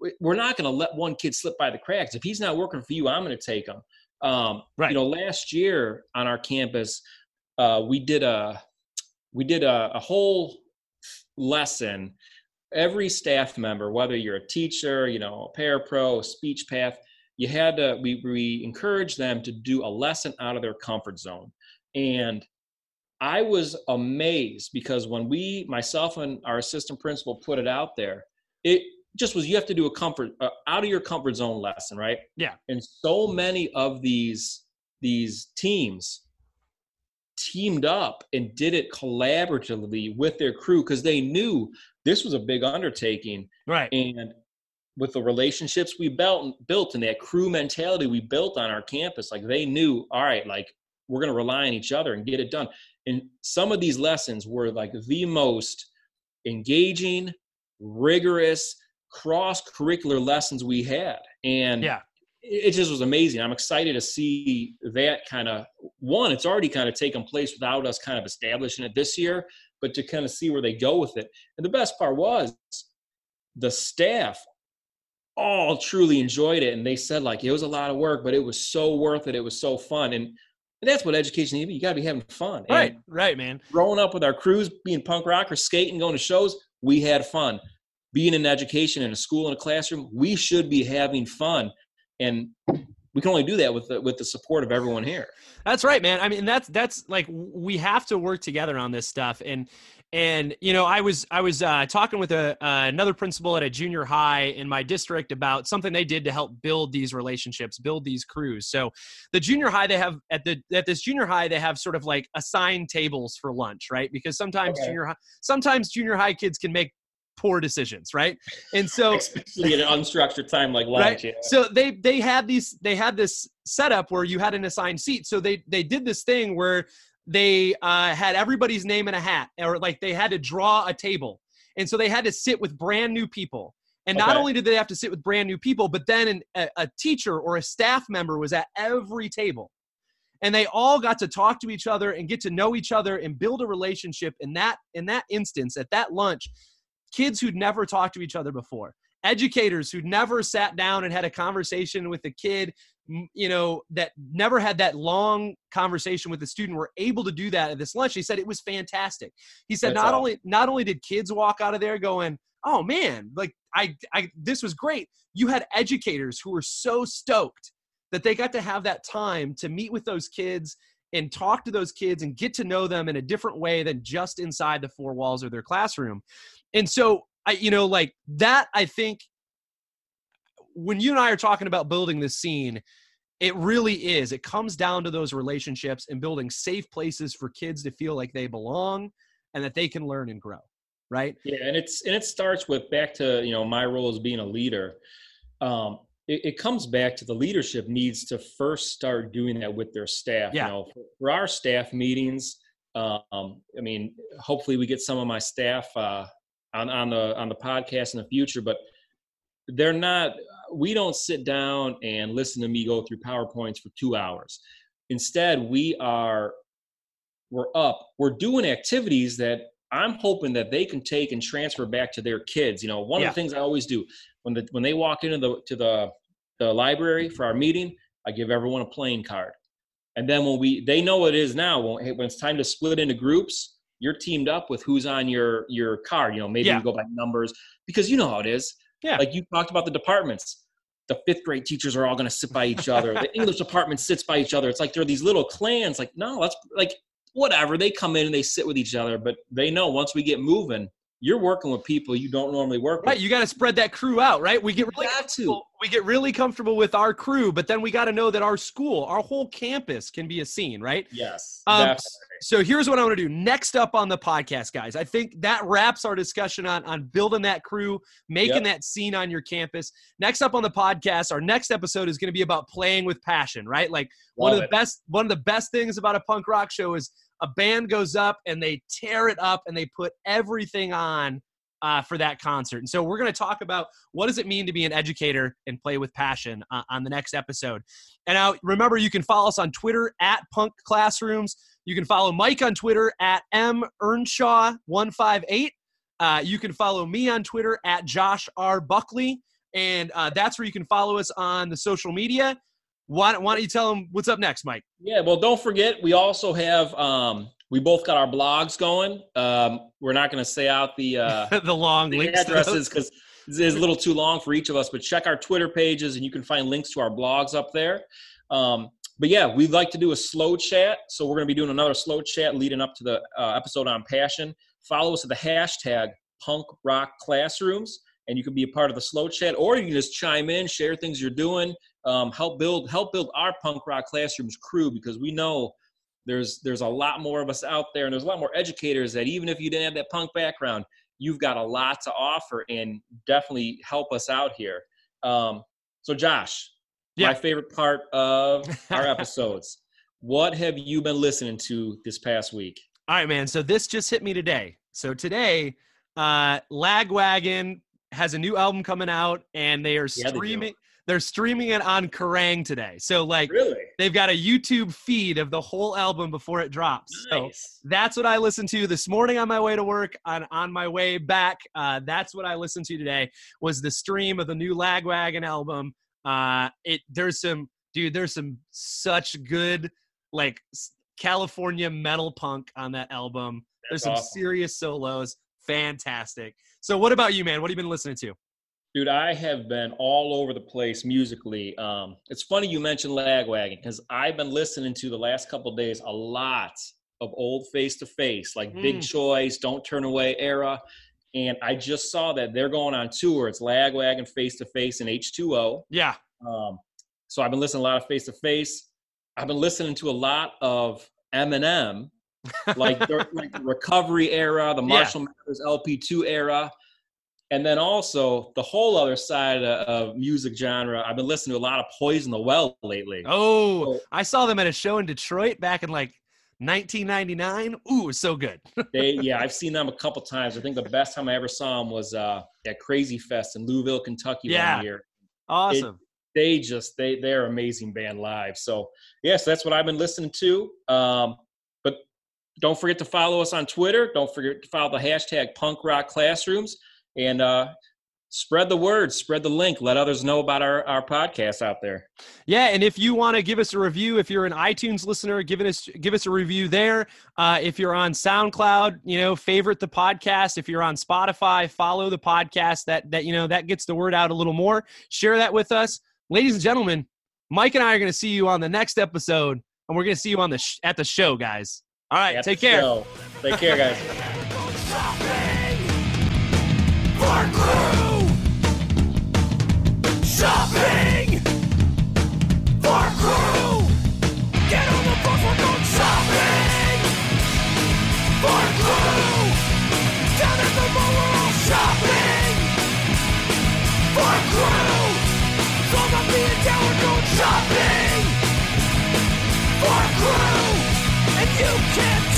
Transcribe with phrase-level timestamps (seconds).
[0.00, 2.14] we- we're not going to let one kid slip by the cracks.
[2.14, 3.82] If he's not working for you, I'm going to take him.
[4.22, 4.88] Um, Right.
[4.90, 7.02] You know, last year on our campus,
[7.58, 8.62] uh, we did a
[9.34, 10.56] we did a, a whole
[11.36, 12.14] lesson.
[12.72, 16.98] Every staff member, whether you're a teacher, you know, a parapro, a speech path,
[17.36, 17.98] you had to.
[18.02, 21.50] We we encouraged them to do a lesson out of their comfort zone,
[21.94, 22.44] and
[23.20, 28.24] I was amazed because when we, myself and our assistant principal, put it out there,
[28.64, 28.82] it
[29.16, 31.98] just was you have to do a comfort uh, out of your comfort zone lesson,
[31.98, 32.18] right?
[32.36, 32.54] Yeah.
[32.68, 34.64] And so many of these
[35.00, 36.22] these teams
[37.38, 41.70] teamed up and did it collaboratively with their crew because they knew
[42.04, 43.88] this was a big undertaking Right.
[43.92, 44.32] and
[44.96, 49.30] with the relationships we built built and that crew mentality we built on our campus
[49.30, 50.66] like they knew all right like
[51.06, 52.66] we're going to rely on each other and get it done
[53.06, 55.86] and some of these lessons were like the most
[56.46, 57.32] engaging
[57.80, 58.74] rigorous
[59.10, 62.00] cross curricular lessons we had and Yeah.
[62.42, 63.40] It just was amazing.
[63.40, 65.66] I'm excited to see that kind of
[65.98, 69.46] one it's already kind of taken place without us kind of establishing it this year
[69.80, 71.28] but to kind of see where they go with it.
[71.56, 72.54] And the best part was
[73.56, 74.40] the staff
[75.36, 78.34] all truly enjoyed it and they said like it was a lot of work but
[78.34, 79.34] it was so worth it.
[79.34, 80.12] It was so fun.
[80.12, 82.64] And, and that's what education is you got to be having fun.
[82.68, 82.96] And Right.
[83.06, 83.60] Right, man.
[83.72, 87.26] growing up with our crews being punk rock or skating going to shows we had
[87.26, 87.60] fun.
[88.12, 91.70] Being in education in a school in a classroom we should be having fun
[92.20, 92.48] and
[93.14, 95.28] we can only do that with the, with the support of everyone here
[95.64, 96.20] That's right, man.
[96.20, 99.42] I mean, that's that's like we have to work together on this stuff.
[99.44, 99.68] And
[100.14, 103.62] and you know, I was I was uh, talking with a uh, another principal at
[103.62, 107.78] a junior high in my district about something they did to help build these relationships,
[107.78, 108.68] build these crews.
[108.68, 108.90] So,
[109.32, 112.04] the junior high they have at the at this junior high they have sort of
[112.04, 114.10] like assigned tables for lunch, right?
[114.10, 114.86] Because sometimes Okay.
[114.86, 116.92] junior high sometimes junior high kids can make
[117.38, 118.36] poor decisions, right?
[118.74, 121.32] And so especially at an unstructured time like lunch right yeah.
[121.42, 125.26] so they they had these they had this setup where you had an assigned seat
[125.26, 126.86] so they they did this thing where
[127.26, 130.94] they uh, had everybody's name in a hat or like they had to draw a
[130.94, 131.40] table
[131.76, 133.74] and so they had to sit with brand new people
[134.06, 134.38] and not Okay.
[134.38, 136.90] only did they have to sit with brand new people but then an, a, a
[136.98, 139.70] teacher or a staff member was at every table
[140.42, 143.16] and they all got to talk to each other and get to know each other
[143.18, 146.48] and build a relationship in that in that instance at that lunch
[147.12, 148.94] kids who'd never talked to each other before
[149.24, 152.72] educators who'd never sat down and had a conversation with a kid
[153.34, 157.50] you know that never had that long conversation with the student were able to do
[157.50, 158.14] that at this lunch.
[158.14, 159.32] He said it was fantastic.
[159.68, 162.82] He said That's not only not only did kids walk out of there going oh
[162.82, 167.72] man like I, I this was great you had educators who were so stoked
[168.10, 170.76] that they got to have that time to meet with those kids
[171.12, 174.00] and talk to those kids and get to know them in a different way than
[174.02, 176.20] just inside the four walls of their classroom
[176.74, 179.20] and so i you know like that i think
[180.74, 182.80] when you and i are talking about building this scene
[183.40, 187.82] it really is it comes down to those relationships and building safe places for kids
[187.82, 189.10] to feel like they belong
[189.54, 190.58] and that they can learn and grow
[191.10, 194.18] right Yeah, and it's and it starts with back to you know my role as
[194.18, 194.96] being a leader.
[195.60, 199.92] Um, it, it comes back to the leadership needs to first start doing that with
[199.92, 200.52] their staff.
[200.54, 200.66] Yeah.
[200.66, 202.58] You know, for, for our staff meetings,
[202.94, 206.26] um, I mean, hopefully we get some of my staff uh,
[206.78, 208.76] on on the on the podcast in the future, but
[209.68, 210.32] they're not.
[210.72, 214.60] We don't sit down and listen to me go through powerpoints for two hours.
[215.10, 216.52] Instead, we are
[217.50, 218.06] we're up.
[218.18, 219.60] We're doing activities that
[219.90, 222.82] I'm hoping that they can take and transfer back to their kids.
[222.82, 223.28] You know, one Yeah.
[223.28, 224.04] of the things I always do
[224.42, 226.10] when the when they walk into the to the
[226.58, 227.94] the library for our meeting,
[228.26, 229.52] I give everyone a playing card.
[230.16, 232.64] And then when we they know what it is now, when, when it's time to
[232.64, 236.34] split into groups, you're teamed up with who's on your your card.
[236.34, 236.78] You know, maybe Yeah.
[236.78, 237.52] you go by numbers
[237.86, 238.74] because you know how it is.
[239.02, 239.16] Yeah.
[239.16, 240.64] Like you talked about the departments.
[241.08, 243.14] The fifth grade teachers are all going to sit by each other.
[243.14, 244.68] the English department sits by each other.
[244.68, 245.98] It's like they're these little clans.
[245.98, 246.92] Like no, let's like
[247.32, 247.78] whatever.
[247.78, 250.40] They come in and they sit with each other, but they know once we get
[250.40, 250.88] moving,
[251.20, 253.14] you're working with people you don't normally work right with.
[253.16, 255.22] Right, you got to spread that crew out right we get really got to.
[255.44, 258.42] comfortable- we get really comfortable with our crew but then we got to know that
[258.42, 261.62] our school our whole campus can be a scene right Yes.
[261.68, 261.96] Um,
[262.40, 263.28] so here's what I want to do.
[263.28, 267.42] Next up on the podcast, guys, I think that wraps our discussion on, on building
[267.42, 268.64] that crew, making Yep.
[268.64, 269.90] that scene on your campus.
[270.20, 273.20] Next up on the podcast, our next episode is going to be about playing with
[273.22, 273.90] passion, right?
[273.90, 274.70] Like one of Love the it.
[274.70, 277.10] best one of the best things about a punk rock show is
[277.42, 281.40] a band goes up and they tear it up and they put everything on
[281.82, 282.78] uh, for that concert.
[282.78, 285.56] And so we're going to talk about what does it mean to be an educator
[285.66, 287.82] and play with passion uh, on the next episode.
[288.26, 291.56] And now remember, you can follow us on Twitter at Punk Classrooms.
[291.84, 295.70] You can follow Mike on Twitter at M Earnshaw158.
[296.20, 298.80] Uh, you can follow me on Twitter at Josh R.
[298.80, 299.40] Buckley.
[299.74, 302.58] And uh, that's where you can follow us on the social media.
[303.08, 304.84] Why, why don't you tell them what's up next, Mike?
[305.00, 309.22] Yeah, well, don't forget, we also have um, we both got our blogs going.
[309.34, 313.10] Um, we're not going to say out the uh, the long the links addresses because
[313.46, 314.90] it's a little too long for each of us.
[314.90, 318.02] But check our Twitter pages, and you can find links to our blogs up there.
[318.50, 321.54] Um, but yeah, we'd like to do a slow chat, so we're going to be
[321.54, 324.54] doing another slow chat leading up to the uh, episode on passion.
[324.88, 328.94] Follow us at the hashtag Punk Rock Classrooms, and you can be a part of
[328.94, 332.58] the slow chat, or you can just chime in, share things you're doing, um, help
[332.58, 335.72] build help build our Punk Rock Classrooms crew because we know
[336.26, 339.12] there's there's a lot more of us out there, and there's a lot more educators
[339.14, 340.84] that even if you didn't have that punk background,
[341.18, 344.82] you've got a lot to offer and definitely help us out here.
[345.22, 345.62] Um,
[346.02, 346.70] so, Josh,
[347.16, 347.28] Yeah.
[347.28, 349.78] my favorite part of our episodes.
[350.20, 352.80] What have you been listening to this past week?
[353.08, 353.46] All right, man.
[353.46, 354.76] So this just hit me today.
[354.92, 355.76] So today,
[356.16, 357.80] uh, Lagwagon
[358.12, 360.74] has a new album coming out, and they are Yeah, streaming.
[361.06, 362.96] They are streaming it on Kerrang today.
[362.98, 363.78] So like, Really?
[363.96, 367.26] they've got a YouTube feed of the whole album before it drops.
[367.30, 367.50] So
[367.84, 370.16] that's what I listened to this morning on my way to work.
[370.26, 373.30] On on my way back, uh, that's what I listened to today.
[373.62, 375.94] Was the stream of the new Lagwagon album.
[376.26, 378.12] Uh, it there's some dude.
[378.12, 379.90] There's some such good
[380.30, 380.60] like
[381.18, 383.64] California metal punk on that album.
[383.88, 384.26] There's some awesome.
[384.38, 385.36] serious solos.
[385.66, 386.54] Fantastic.
[386.88, 387.60] So what about you, man?
[387.60, 388.32] What have you been listening to?
[388.94, 391.76] Dude, I have been all over the place musically.
[391.76, 395.76] Um, it's funny you mentioned Lagwagon because I've been listening to the last couple of
[395.76, 396.72] days a lot
[397.20, 399.06] of old face to face, like Big Mm.
[399.06, 400.80] Choice, Don't Turn Away era.
[401.34, 403.48] And I just saw that they're going on tour.
[403.48, 405.82] It's Lagwagon, Face to Face, and H2O.
[405.90, 406.14] Yeah.
[406.40, 406.78] Um,
[407.26, 408.88] so I've been listening a lot of Face to Face.
[409.36, 412.08] I've been listening to a lot of Eminem,
[412.76, 414.88] like, dur- like the Recovery era, the Yeah.
[414.88, 416.70] Marshall Mathers LP2 era,
[417.50, 421.02] and then also the whole other side of, of music genre.
[421.06, 423.22] I've been listening to a lot of Poison the Well lately.
[423.26, 426.12] Oh, So- I saw them at a show in Detroit back in like
[426.60, 427.74] 1999.
[427.90, 428.60] Ooh, it was so good.
[428.92, 430.56] They, yeah, I've seen them a couple times.
[430.56, 433.66] I think the best time I ever saw them was uh, at Krazy Fest in
[433.66, 434.76] Louisville, Kentucky Yeah.
[434.76, 435.04] one year.
[435.48, 435.98] awesome.
[436.34, 438.56] they just they they're amazing band live.
[438.58, 438.88] So
[439.22, 440.70] yes, that's what I've been listening to.
[440.88, 441.36] Um,
[442.58, 444.10] don't forget to follow us on Twitter.
[444.12, 446.76] Don't forget to follow the hashtag Punk Rock Classrooms
[447.16, 447.68] and uh,
[448.30, 452.08] spread the word, spread the link, let others know about our our podcast out there.
[452.46, 455.42] Yeah, and if you want to give us a review, if you're an iTunes listener,
[455.42, 457.06] give us give us a review there.
[457.36, 460.58] Uh, if you're on SoundCloud, you know, favorite the podcast.
[460.58, 462.84] If you're on Spotify, follow the podcast.
[462.84, 464.84] That that you know that gets the word out a little more.
[465.08, 467.06] Share that with us, ladies and gentlemen.
[467.50, 470.14] Mike and I are going to see you on the next episode, and we're going
[470.14, 471.82] to see you on the sh- at the show, guys.
[472.10, 472.80] All right, take care.
[472.80, 473.06] show.
[473.42, 473.98] Take care, guys.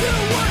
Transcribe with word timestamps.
And 0.03 0.31
you 0.31 0.50